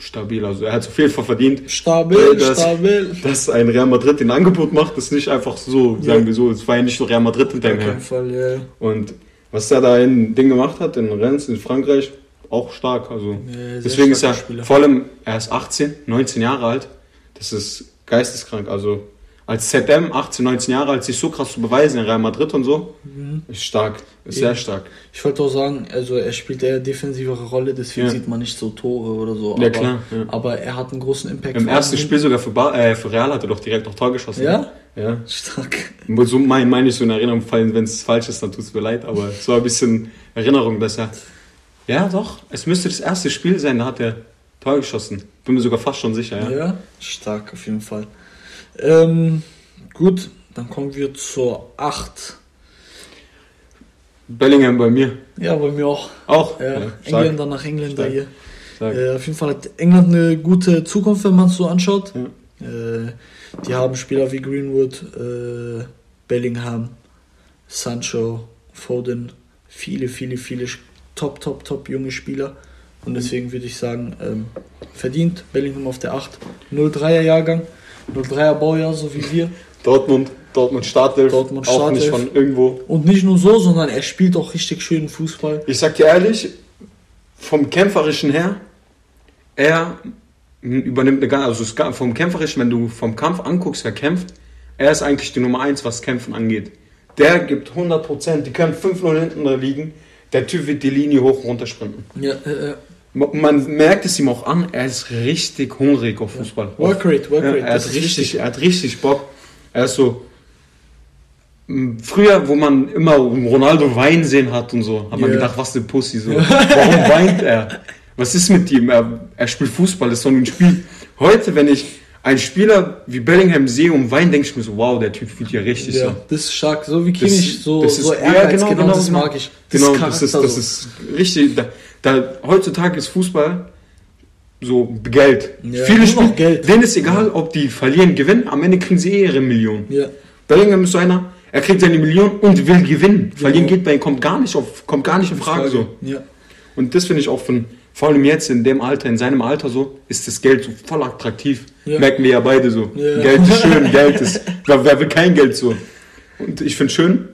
stabil, 0.00 0.44
also 0.44 0.64
er 0.64 0.72
hat 0.72 0.86
auf 0.86 0.98
jeden 0.98 1.10
Fall 1.10 1.24
verdient, 1.24 1.70
Stabil, 1.70 2.36
Das- 2.36 2.60
stabil. 2.60 3.14
dass 3.22 3.48
ein 3.50 3.68
Real 3.68 3.86
Madrid 3.86 4.20
den 4.20 4.30
Angebot 4.30 4.72
macht. 4.72 4.96
Ist 4.98 5.12
nicht 5.12 5.28
einfach 5.28 5.56
so, 5.56 5.96
Ja. 6.00 6.14
sagen 6.14 6.26
wir 6.26 6.34
so, 6.34 6.50
es 6.50 6.66
war 6.66 6.76
ja 6.76 6.82
nicht 6.82 6.98
nur 6.98 7.08
Real 7.08 7.20
Madrid 7.20 7.52
hinter 7.52 7.68
Auf 7.68 7.74
ihm 7.74 7.80
her. 7.80 7.88
jeden 7.88 8.00
Fall, 8.00 8.30
ja. 8.30 8.60
Und 8.78 9.14
was 9.52 9.70
er 9.70 9.80
da 9.80 9.98
in 9.98 10.34
Ding 10.34 10.48
gemacht 10.48 10.80
hat, 10.80 10.96
in 10.96 11.10
Rennes, 11.12 11.48
in 11.48 11.56
Frankreich, 11.56 12.10
auch 12.48 12.72
stark. 12.72 13.10
Also 13.10 13.32
Ja, 13.32 13.80
deswegen 13.84 14.12
ist 14.12 14.22
er, 14.22 14.34
Spieler. 14.34 14.64
vor 14.64 14.76
allem, 14.76 15.04
er 15.24 15.36
ist 15.36 15.52
18, 15.52 15.94
19 16.06 16.42
Jahre 16.42 16.66
alt. 16.66 16.88
Das 17.34 17.52
ist 17.52 17.84
geisteskrank. 18.06 18.68
Also 18.68 19.04
als 19.50 19.68
ZM, 19.70 20.12
18, 20.12 20.44
19 20.44 20.72
Jahre 20.72 20.92
alt, 20.92 21.02
sich 21.02 21.18
so 21.18 21.28
krass 21.28 21.52
zu 21.54 21.60
beweisen 21.60 21.98
in 21.98 22.04
Real 22.04 22.20
Madrid 22.20 22.54
und 22.54 22.62
so, 22.62 22.94
Mhm. 23.02 23.42
ist 23.48 23.64
stark. 23.64 23.96
Ist 24.24 24.38
sehr 24.38 24.50
Eben. 24.50 24.58
stark. 24.58 24.84
Ich 25.12 25.24
wollte 25.24 25.42
auch 25.42 25.48
sagen, 25.48 25.88
also 25.92 26.14
er 26.14 26.32
spielt 26.32 26.62
eher 26.62 26.78
defensivere 26.78 27.44
Rolle, 27.46 27.74
deswegen 27.74 28.06
Ja. 28.06 28.12
sieht 28.12 28.28
man 28.28 28.38
nicht 28.38 28.56
so 28.56 28.70
Tore 28.70 29.10
oder 29.22 29.34
so. 29.34 29.56
Ja, 29.58 29.66
aber, 29.66 29.70
klar, 29.70 29.98
ja. 30.12 30.24
aber 30.28 30.58
er 30.58 30.76
hat 30.76 30.92
einen 30.92 31.00
großen 31.00 31.28
Impact. 31.32 31.56
Im 31.56 31.66
ersten 31.66 31.96
Spiel 31.98 32.20
sogar 32.20 32.38
für, 32.38 32.50
Bar, 32.50 32.78
äh, 32.78 32.94
für 32.94 33.10
Real 33.10 33.32
hat 33.32 33.42
er 33.42 33.48
doch 33.48 33.58
direkt 33.58 33.86
noch 33.86 33.94
Tor 33.96 34.12
geschossen. 34.12 34.44
Ja? 34.44 34.70
Ja. 34.94 35.16
Stark. 35.26 35.76
So 36.24 36.38
meine 36.38 36.66
mein 36.66 36.86
ich 36.86 36.94
so 36.94 37.02
in 37.04 37.10
Erinnerung 37.10 37.42
fallen, 37.42 37.74
wenn 37.74 37.84
es 37.84 38.02
falsch 38.04 38.28
ist, 38.28 38.40
dann 38.42 38.52
tut 38.52 38.64
es 38.64 38.72
mir 38.72 38.80
leid, 38.82 39.04
aber 39.04 39.30
es 39.30 39.48
war 39.48 39.56
ein 39.56 39.62
bisschen 39.64 40.12
Erinnerung, 40.36 40.78
dass 40.78 40.96
er. 40.98 41.10
Ja, 41.88 42.08
doch, 42.08 42.38
es 42.50 42.66
müsste 42.66 42.88
das 42.88 43.00
erste 43.00 43.30
Spiel 43.30 43.58
sein, 43.58 43.80
da 43.80 43.86
hat 43.86 43.98
er 43.98 44.14
Tor 44.60 44.76
geschossen. 44.76 45.24
Bin 45.44 45.54
mir 45.56 45.60
sogar 45.60 45.78
fast 45.80 45.98
schon 45.98 46.14
sicher, 46.14 46.38
Ja, 46.48 46.56
ja. 46.56 46.76
stark 47.00 47.52
auf 47.52 47.66
jeden 47.66 47.80
Fall. 47.80 48.06
Ähm, 48.80 49.42
gut, 49.94 50.30
dann 50.54 50.68
kommen 50.68 50.94
wir 50.94 51.14
zur 51.14 51.72
8. 51.76 52.36
Bellingham 54.28 54.78
bei 54.78 54.90
mir. 54.90 55.18
Ja, 55.38 55.56
bei 55.56 55.70
mir 55.70 55.86
auch. 55.86 56.10
Auch. 56.26 56.60
Ja, 56.60 56.74
stark, 56.76 56.92
Engländer 57.04 57.46
nach 57.46 57.64
Engländer 57.64 57.94
Stark. 57.94 58.12
hier. 58.12 58.26
stark. 58.76 58.96
Äh, 58.96 59.10
auf 59.16 59.26
jeden 59.26 59.38
Fall 59.38 59.50
hat 59.50 59.70
England 59.76 60.08
eine 60.14 60.36
gute 60.38 60.84
Zukunft, 60.84 61.24
wenn 61.24 61.34
man 61.34 61.48
es 61.48 61.56
so 61.56 61.66
anschaut. 61.66 62.12
Ja. 62.14 62.66
Äh, 62.66 63.12
die 63.66 63.74
haben 63.74 63.96
Spieler 63.96 64.30
wie 64.30 64.40
Greenwood, 64.40 65.02
äh, 65.16 65.84
Bellingham, 66.28 66.90
Sancho, 67.66 68.48
Foden, 68.72 69.32
viele, 69.66 70.08
viele, 70.08 70.36
viele 70.36 70.66
top, 71.14 71.40
top, 71.40 71.64
top 71.64 71.88
junge 71.88 72.12
Spieler. 72.12 72.56
Und 73.04 73.14
deswegen 73.14 73.50
würde 73.50 73.66
ich 73.66 73.76
sagen, 73.76 74.14
ähm, 74.22 74.46
verdient 74.92 75.44
Bellingham 75.52 75.86
auf 75.86 75.98
der 75.98 76.14
8. 76.14 76.38
03er 76.70 77.22
Jahrgang, 77.22 77.62
03er 78.10 78.54
Baujahr, 78.54 78.94
so 78.94 79.12
wie 79.14 79.30
wir. 79.32 79.50
Dortmund, 79.82 80.30
Dortmund 80.52 80.84
Startelf, 80.84 81.32
Dortmund 81.32 81.68
auch 81.68 81.90
nicht 81.90 82.04
Startelf. 82.04 82.28
von 82.28 82.34
irgendwo. 82.34 82.80
Und 82.88 83.06
nicht 83.06 83.24
nur 83.24 83.38
so, 83.38 83.58
sondern 83.58 83.88
er 83.88 84.02
spielt 84.02 84.36
auch 84.36 84.52
richtig 84.52 84.82
schönen 84.82 85.08
Fußball. 85.08 85.62
Ich 85.66 85.78
sag 85.78 85.94
dir 85.94 86.06
ehrlich, 86.06 86.50
vom 87.36 87.70
Kämpferischen 87.70 88.30
her, 88.30 88.56
er 89.56 89.98
übernimmt 90.60 91.18
eine 91.18 91.28
ganz, 91.28 91.46
also 91.46 91.92
vom 91.92 92.14
Kämpferischen, 92.14 92.60
wenn 92.60 92.70
du 92.70 92.88
vom 92.88 93.16
Kampf 93.16 93.40
anguckst, 93.40 93.84
wer 93.84 93.92
kämpft, 93.92 94.34
er 94.76 94.90
ist 94.90 95.02
eigentlich 95.02 95.32
die 95.32 95.40
Nummer 95.40 95.60
1, 95.60 95.84
was 95.84 96.02
Kämpfen 96.02 96.34
angeht. 96.34 96.72
Der 97.18 97.40
gibt 97.40 97.72
100%, 97.72 98.42
die 98.42 98.50
können 98.50 98.74
5-0 98.74 99.20
hinten 99.20 99.44
da 99.44 99.54
liegen, 99.54 99.92
der 100.32 100.46
Typ 100.46 100.66
wird 100.66 100.82
die 100.82 100.90
Linie 100.90 101.22
hoch 101.22 101.38
und 101.42 101.44
runter 101.44 101.66
sprinten. 101.66 102.04
Ja, 102.20 102.32
äh, 102.46 102.70
äh, 102.70 102.74
Man 103.12 103.66
merkt 103.76 104.04
es 104.04 104.18
ihm 104.20 104.28
auch 104.28 104.46
an, 104.46 104.68
er 104.70 104.86
ist 104.86 105.10
richtig 105.10 105.78
hungrig 105.80 106.20
auf 106.20 106.32
Fußball. 106.34 106.68
Ja, 106.78 106.78
Workrate. 106.78 107.28
er, 107.32 107.74
das 107.74 107.86
hat 107.86 107.90
ist 107.90 107.96
richtig, 107.96 108.18
wichtig. 108.18 108.34
er 108.38 108.44
hat 108.46 108.60
richtig 108.60 109.00
Bock. 109.00 109.24
Er 109.72 109.84
ist 109.86 109.94
so. 109.96 110.24
Früher, 112.02 112.48
wo 112.48 112.56
man 112.56 112.88
immer 112.92 113.14
Ronaldo 113.14 113.94
weinen 113.94 114.24
sehen 114.24 114.50
hat 114.52 114.72
und 114.72 114.82
so, 114.82 115.08
hat 115.10 115.20
man 115.20 115.30
Ja. 115.30 115.36
gedacht, 115.36 115.56
was 115.56 115.74
eine 115.76 115.84
Pussy 115.84 116.18
so. 116.18 116.30
Warum 116.34 117.08
weint 117.08 117.42
er? 117.42 117.80
Was 118.16 118.34
ist 118.34 118.48
mit 118.50 118.70
ihm? 118.72 118.90
Er, 118.90 119.20
er 119.36 119.46
spielt 119.46 119.70
Fußball, 119.70 120.10
das 120.10 120.18
ist 120.20 120.24
nur 120.24 120.34
ein 120.34 120.46
Spiel. 120.46 120.82
Heute, 121.20 121.54
wenn 121.54 121.68
ich 121.68 121.84
einen 122.24 122.38
Spieler 122.38 123.02
wie 123.06 123.20
Bellingham 123.20 123.68
sehe 123.68 123.92
und 123.92 124.10
weint, 124.10 124.34
denke 124.34 124.48
ich 124.48 124.56
mir 124.56 124.62
so, 124.64 124.76
wow, 124.76 124.98
der 125.00 125.12
Typ 125.12 125.30
fühlt 125.30 125.50
ja 125.52 125.60
richtig 125.60 125.94
Ja, 125.94 126.06
so. 126.06 126.16
das 126.28 126.40
ist 126.40 126.52
stark. 126.54 126.84
So 126.84 127.06
wie 127.06 127.12
Das- 127.12 127.20
Kimmich, 127.22 127.60
so, 127.62 127.82
das 127.82 127.98
ist- 127.98 128.04
so 128.04 128.14
ja, 128.14 128.20
Ehrgeiz, 128.20 128.60
genau, 128.60 128.68
genau, 128.70 128.82
genau, 128.82 128.94
das 128.94 129.10
mag 129.10 129.34
ich. 129.36 129.50
Genau, 129.70 129.94
ist 129.94 130.00
das 130.02 130.22
ist, 130.22 130.34
das 130.34 130.54
so. 130.54 130.60
ist 130.60 130.88
richtig. 131.16 131.54
Da, 131.54 131.66
da, 132.02 132.34
heutzutage 132.46 132.98
ist 132.98 133.08
Fußball 133.08 133.66
so 134.62 134.94
Geld. 135.10 135.50
Ja, 135.62 135.84
Viele 135.84 136.06
spielen 136.06 136.36
Geld. 136.36 136.68
Denen 136.68 136.82
ist 136.82 136.96
egal, 136.96 137.30
ob 137.30 137.52
die 137.52 137.68
verlieren, 137.68 138.14
gewinnen. 138.14 138.46
Am 138.48 138.62
Ende 138.62 138.78
kriegen 138.78 138.98
sie 138.98 139.12
eh 139.12 139.24
ihre 139.24 139.40
Million. 139.40 139.84
Ja, 139.88 140.06
Bellingham 140.48 140.84
ist 140.84 140.92
so 140.92 140.98
einer, 140.98 141.32
er 141.52 141.60
kriegt 141.62 141.80
seine 141.80 141.98
Million 141.98 142.38
und 142.40 142.66
will 142.66 142.82
gewinnen. 142.82 143.32
Verlieren 143.34 143.66
Genau. 143.66 143.76
geht 143.76 143.84
bei 143.84 143.94
ihm, 143.94 144.00
kommt 144.00 144.20
gar 144.20 144.38
nicht 144.38 144.54
auf, 144.56 144.86
kommt 144.86 145.04
gar 145.04 145.18
nicht 145.18 145.30
in 145.32 145.38
Frage 145.38 145.68
so. 145.68 145.96
Ja, 146.02 146.18
Und 146.76 146.94
das 146.94 147.06
finde 147.06 147.20
ich 147.22 147.28
auch 147.28 147.40
von, 147.40 147.64
vor 147.94 148.08
allem 148.08 148.24
jetzt 148.24 148.50
in 148.50 148.62
dem 148.62 148.80
Alter, 148.82 149.08
in 149.08 149.16
seinem 149.16 149.40
Alter 149.42 149.68
so, 149.68 149.98
ist 150.08 150.26
das 150.26 150.40
Geld 150.42 150.64
so 150.64 150.70
voll 150.86 151.02
attraktiv. 151.02 151.64
Ja. 151.86 151.98
Merken 151.98 152.22
wir 152.22 152.30
ja 152.32 152.40
beide 152.40 152.70
so. 152.70 152.90
Ja. 152.94 153.18
Geld 153.22 153.42
ist 153.42 153.62
schön, 153.62 153.90
Geld 153.92 154.20
ist, 154.20 154.40
wer, 154.66 154.84
wer 154.84 155.00
will 155.00 155.08
kein 155.08 155.34
Geld 155.34 155.56
so. 155.56 155.74
Und 156.38 156.60
ich 156.60 156.76
finde 156.76 156.92
schön, 156.92 157.28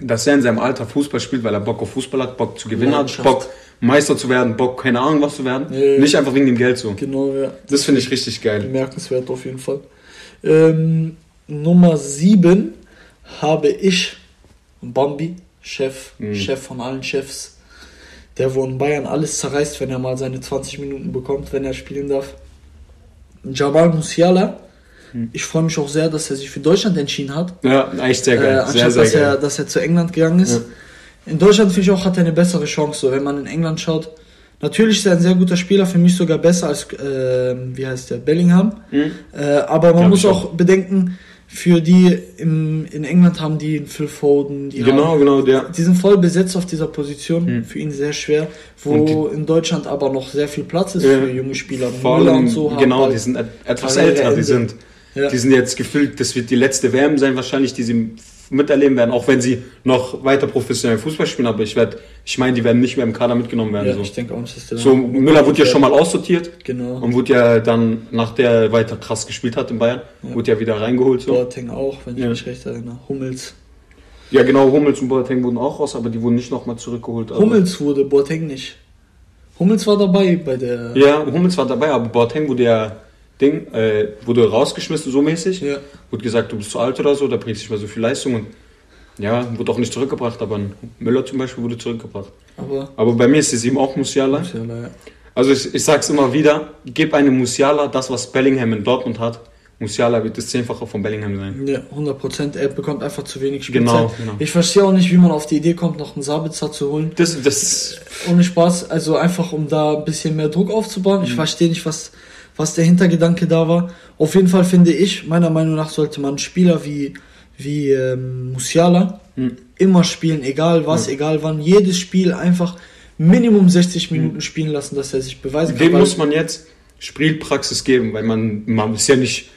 dass 0.00 0.26
er 0.26 0.34
in 0.34 0.42
seinem 0.42 0.58
Alter 0.60 0.86
Fußball 0.86 1.20
spielt, 1.20 1.42
weil 1.44 1.54
er 1.54 1.60
Bock 1.60 1.82
auf 1.82 1.90
Fußball 1.92 2.22
hat, 2.22 2.36
Bock 2.36 2.58
zu 2.58 2.68
gewinnen 2.68 2.94
hat. 2.94 3.22
Bock 3.22 3.48
Meister 3.82 4.16
zu 4.16 4.28
werden, 4.28 4.56
Bock 4.56 4.80
keine 4.82 5.00
Ahnung 5.00 5.20
was 5.22 5.36
zu 5.36 5.44
werden. 5.44 5.66
Ja. 5.72 5.98
Nicht 5.98 6.16
einfach 6.16 6.32
wegen 6.34 6.46
dem 6.46 6.56
Geld 6.56 6.78
so. 6.78 6.94
genau, 6.94 7.34
ja. 7.34 7.50
Das 7.68 7.84
finde 7.84 8.00
ich 8.00 8.10
richtig 8.10 8.40
geil. 8.40 8.60
Bemerkenswert 8.60 9.28
auf 9.28 9.44
jeden 9.44 9.58
Fall. 9.58 9.80
Ähm, 10.44 11.16
Nummer 11.48 11.96
7 11.96 12.74
habe 13.40 13.68
ich 13.68 14.16
Bambi, 14.80 15.36
Chef, 15.60 16.12
Mhm. 16.18 16.34
Chef 16.34 16.60
von 16.62 16.80
allen 16.80 17.02
Chefs, 17.02 17.56
der 18.38 18.54
wo 18.54 18.64
in 18.64 18.78
Bayern 18.78 19.06
alles 19.06 19.38
zerreißt, 19.38 19.80
wenn 19.80 19.90
er 19.90 19.98
mal 19.98 20.16
seine 20.16 20.40
20 20.40 20.78
Minuten 20.78 21.12
bekommt, 21.12 21.52
wenn 21.52 21.64
er 21.64 21.74
spielen 21.74 22.08
darf. 22.08 22.34
Jamal 23.52 23.88
Musiala. 23.90 24.60
Mhm. 25.12 25.30
Ich 25.32 25.44
freue 25.44 25.64
mich 25.64 25.76
auch 25.78 25.88
sehr, 25.88 26.08
dass 26.08 26.30
er 26.30 26.36
sich 26.36 26.50
für 26.50 26.60
Deutschland 26.60 26.96
entschieden 26.96 27.34
hat. 27.34 27.52
Ja, 27.62 27.92
echt 28.06 28.24
sehr 28.24 28.36
geil. 28.36 28.46
Äh, 28.46 28.70
sehr, 28.72 28.84
anstatt 28.86 28.92
sehr 28.92 29.02
dass, 29.02 29.14
er, 29.14 29.20
geil. 29.32 29.38
dass 29.40 29.58
er 29.58 29.66
zu 29.66 29.80
England 29.80 30.12
gegangen 30.12 30.38
ist. 30.40 30.52
Ja. 30.54 30.60
In 31.26 31.38
Deutschland 31.38 31.70
finde 31.72 31.82
ich 31.82 31.90
auch, 31.90 32.04
hat 32.04 32.16
er 32.16 32.22
eine 32.24 32.32
bessere 32.32 32.64
Chance, 32.64 33.00
so, 33.00 33.12
wenn 33.12 33.22
man 33.22 33.38
in 33.38 33.46
England 33.46 33.80
schaut. 33.80 34.10
Natürlich 34.60 34.98
ist 34.98 35.06
er 35.06 35.12
ein 35.12 35.20
sehr 35.20 35.34
guter 35.34 35.56
Spieler, 35.56 35.86
für 35.86 35.98
mich 35.98 36.16
sogar 36.16 36.38
besser 36.38 36.68
als, 36.68 36.84
äh, 36.92 37.54
wie 37.74 37.86
heißt 37.86 38.10
der, 38.10 38.16
Bellingham. 38.18 38.74
Mhm. 38.90 39.10
Äh, 39.36 39.44
aber 39.66 39.92
man 39.94 40.08
muss 40.08 40.24
auch 40.24 40.44
auch. 40.46 40.50
bedenken, 40.54 41.18
für 41.48 41.80
die 41.82 42.16
im, 42.38 42.86
in 42.90 43.04
England 43.04 43.40
haben 43.40 43.58
die 43.58 43.76
einen 43.78 43.86
Phil 43.86 44.08
Foden, 44.08 44.70
die, 44.70 44.78
Genau, 44.82 45.08
haben, 45.08 45.18
genau, 45.18 45.42
der. 45.42 45.64
die 45.76 45.82
sind 45.82 45.96
voll 45.96 46.16
besetzt 46.16 46.56
auf 46.56 46.64
dieser 46.64 46.86
Position, 46.86 47.44
Mhm. 47.44 47.64
für 47.64 47.78
ihn 47.78 47.90
sehr 47.90 48.12
schwer, 48.12 48.46
wo 48.82 48.92
Und 48.94 49.34
in 49.34 49.44
Deutschland 49.46 49.86
aber 49.86 50.10
noch 50.10 50.28
sehr 50.28 50.48
viel 50.48 50.64
Platz 50.64 50.94
ist 50.94 51.04
Ja. 51.04 51.18
für 51.18 51.30
junge 51.30 51.54
Spieler. 51.54 51.88
Vor 52.00 52.16
allem, 52.18 52.36
und 52.38 52.48
so 52.48 52.70
haben 52.70 52.78
genau, 52.78 53.02
halt- 53.02 53.14
die 53.14 53.18
sind 53.18 53.36
et- 53.36 53.46
etwas 53.66 53.96
älter, 53.96 54.34
die 54.34 54.42
sind, 54.42 54.74
ja. 55.14 55.28
die 55.28 55.36
sind 55.38 55.50
jetzt 55.52 55.76
gefühlt, 55.76 56.18
das 56.20 56.34
wird 56.34 56.48
die 56.50 56.54
letzte 56.56 56.92
WM 56.92 57.18
sein 57.18 57.36
wahrscheinlich, 57.36 57.74
die 57.74 57.82
sie 57.82 58.10
miterleben 58.52 58.96
werden, 58.96 59.10
auch 59.10 59.26
wenn 59.28 59.40
sie 59.40 59.62
noch 59.84 60.22
weiter 60.24 60.46
professionell 60.46 60.98
Fußball 60.98 61.26
spielen, 61.26 61.46
aber 61.48 61.62
ich 61.62 61.74
werde, 61.74 61.98
ich 62.24 62.38
meine, 62.38 62.52
die 62.54 62.62
werden 62.62 62.80
nicht 62.80 62.96
mehr 62.96 63.06
im 63.06 63.12
Kader 63.12 63.34
mitgenommen 63.34 63.72
werden. 63.72 63.88
ja, 63.88 63.94
so. 63.94 64.00
ich 64.02 64.12
denke 64.12 64.34
auch 64.34 64.40
nicht, 64.40 64.56
dass 64.56 64.66
der 64.68 64.78
so, 64.78 64.94
Müller 64.94 65.44
wurde 65.46 65.60
ja 65.60 65.66
schon 65.66 65.80
mal 65.80 65.92
aussortiert 65.92 66.64
Genau. 66.64 66.96
und 66.96 67.14
wurde 67.14 67.32
ja 67.32 67.58
dann, 67.60 68.06
nach 68.10 68.34
der 68.34 68.50
er 68.50 68.72
weiter 68.72 68.96
krass 68.96 69.26
gespielt 69.26 69.56
hat 69.56 69.70
in 69.70 69.78
Bayern, 69.78 70.02
Ja. 70.22 70.34
wurde 70.34 70.52
ja 70.52 70.60
wieder 70.60 70.80
reingeholt. 70.80 71.22
So. 71.22 71.32
Boateng 71.32 71.70
auch, 71.70 71.96
wenn 72.04 72.16
ich 72.16 72.22
Ja. 72.22 72.28
mich 72.28 72.44
recht 72.46 72.64
erinnere. 72.66 72.98
Hummels. 73.08 73.54
Ja 74.30 74.42
genau, 74.42 74.70
Hummels 74.70 75.00
und 75.00 75.08
Boateng 75.08 75.42
wurden 75.42 75.58
auch 75.58 75.80
raus, 75.80 75.94
aber 75.96 76.08
die 76.08 76.20
wurden 76.22 76.36
nicht 76.36 76.50
nochmal 76.50 76.76
zurückgeholt. 76.76 77.30
Hummels 77.30 77.80
wurde, 77.80 78.04
Boateng 78.04 78.46
nicht. 78.46 78.76
Hummels 79.58 79.86
war 79.86 79.98
dabei 79.98 80.36
bei 80.36 80.56
der. 80.56 80.92
Ja, 80.94 81.24
Hummels 81.26 81.56
war 81.58 81.66
dabei, 81.66 81.90
aber 81.90 82.08
Boateng 82.08 82.48
wurde 82.48 82.62
ja 82.62 82.96
Ding, 83.42 83.66
äh, 83.74 84.08
wurde 84.24 84.48
rausgeschmissen 84.48 85.12
so 85.12 85.20
mäßig. 85.20 85.60
Ja. 85.60 85.78
Wurde 86.10 86.22
gesagt, 86.22 86.52
du 86.52 86.56
bist 86.56 86.70
zu 86.70 86.78
alt 86.78 86.98
oder 87.00 87.14
so, 87.14 87.26
da 87.28 87.36
bringst 87.36 87.60
du 87.60 87.64
nicht 87.64 87.70
mehr 87.70 87.78
so 87.78 87.86
viel 87.86 88.02
Leistung 88.02 88.34
und 88.36 88.46
ja, 89.18 89.46
wurde 89.58 89.72
auch 89.72 89.78
nicht 89.78 89.92
zurückgebracht, 89.92 90.40
aber 90.40 90.56
ein 90.56 90.72
Müller 90.98 91.24
zum 91.26 91.38
Beispiel 91.38 91.62
wurde 91.62 91.76
zurückgebracht. 91.76 92.32
Aber. 92.56 92.88
Aber 92.96 93.12
bei 93.12 93.28
mir 93.28 93.38
ist 93.38 93.52
es 93.52 93.64
eben 93.64 93.76
auch 93.76 93.94
Musiala. 93.96 94.38
Musiala, 94.38 94.82
ja. 94.82 94.90
Also 95.34 95.52
ich, 95.52 95.74
ich 95.74 95.84
sag's 95.84 96.08
immer 96.08 96.32
wieder, 96.32 96.70
gib 96.86 97.12
einem 97.12 97.36
Musiala 97.36 97.88
das, 97.88 98.10
was 98.10 98.30
Bellingham 98.30 98.72
in 98.72 98.84
Dortmund 98.84 99.18
hat. 99.18 99.40
Musiala 99.82 100.22
wird 100.22 100.38
das 100.38 100.46
Zehnfache 100.46 100.86
von 100.86 101.02
Bellingham 101.02 101.36
sein. 101.36 101.66
Ja, 101.66 101.80
100 101.90 102.18
Prozent. 102.18 102.56
Er 102.56 102.68
bekommt 102.68 103.02
einfach 103.02 103.24
zu 103.24 103.40
wenig 103.40 103.64
Spielzeit. 103.64 103.94
Genau, 103.94 104.12
genau. 104.16 104.32
Ich 104.38 104.52
verstehe 104.52 104.84
auch 104.84 104.92
nicht, 104.92 105.10
wie 105.10 105.16
man 105.16 105.32
auf 105.32 105.46
die 105.46 105.56
Idee 105.56 105.74
kommt, 105.74 105.98
noch 105.98 106.14
einen 106.14 106.22
Sabitzer 106.22 106.70
zu 106.70 106.92
holen. 106.92 107.10
Das, 107.16 107.42
das, 107.42 108.00
Ohne 108.30 108.44
Spaß. 108.44 108.90
Also 108.90 109.16
einfach, 109.16 109.52
um 109.52 109.68
da 109.68 109.96
ein 109.96 110.04
bisschen 110.04 110.36
mehr 110.36 110.48
Druck 110.48 110.70
aufzubauen. 110.70 111.20
Mhm. 111.20 111.24
Ich 111.24 111.34
verstehe 111.34 111.68
nicht, 111.68 111.84
was, 111.84 112.12
was 112.56 112.74
der 112.74 112.84
Hintergedanke 112.84 113.46
da 113.46 113.66
war. 113.68 113.90
Auf 114.18 114.34
jeden 114.34 114.48
Fall 114.48 114.64
finde 114.64 114.92
ich, 114.92 115.26
meiner 115.26 115.50
Meinung 115.50 115.74
nach 115.74 115.88
sollte 115.90 116.20
man 116.20 116.38
Spieler 116.38 116.84
wie, 116.84 117.14
wie 117.58 117.90
ähm, 117.90 118.52
Musiala 118.52 119.20
Mhm. 119.34 119.56
immer 119.78 120.04
spielen, 120.04 120.42
egal 120.42 120.86
was, 120.86 121.08
egal 121.08 121.42
wann. 121.42 121.58
Jedes 121.62 121.98
Spiel 121.98 122.34
einfach 122.34 122.76
Minimum 123.16 123.70
60 123.70 124.10
Minuten 124.10 124.42
spielen 124.42 124.68
lassen, 124.68 124.94
dass 124.94 125.14
er 125.14 125.22
sich 125.22 125.40
beweisen 125.40 125.76
kann. 125.78 125.86
dem 125.88 125.98
muss 125.98 126.18
man 126.18 126.32
jetzt 126.32 126.66
Spielpraxis 126.98 127.82
geben, 127.84 128.12
weil 128.12 128.24
man, 128.24 128.62
man 128.66 128.94
ist 128.94 129.08
ja 129.08 129.16
nicht, 129.16 129.48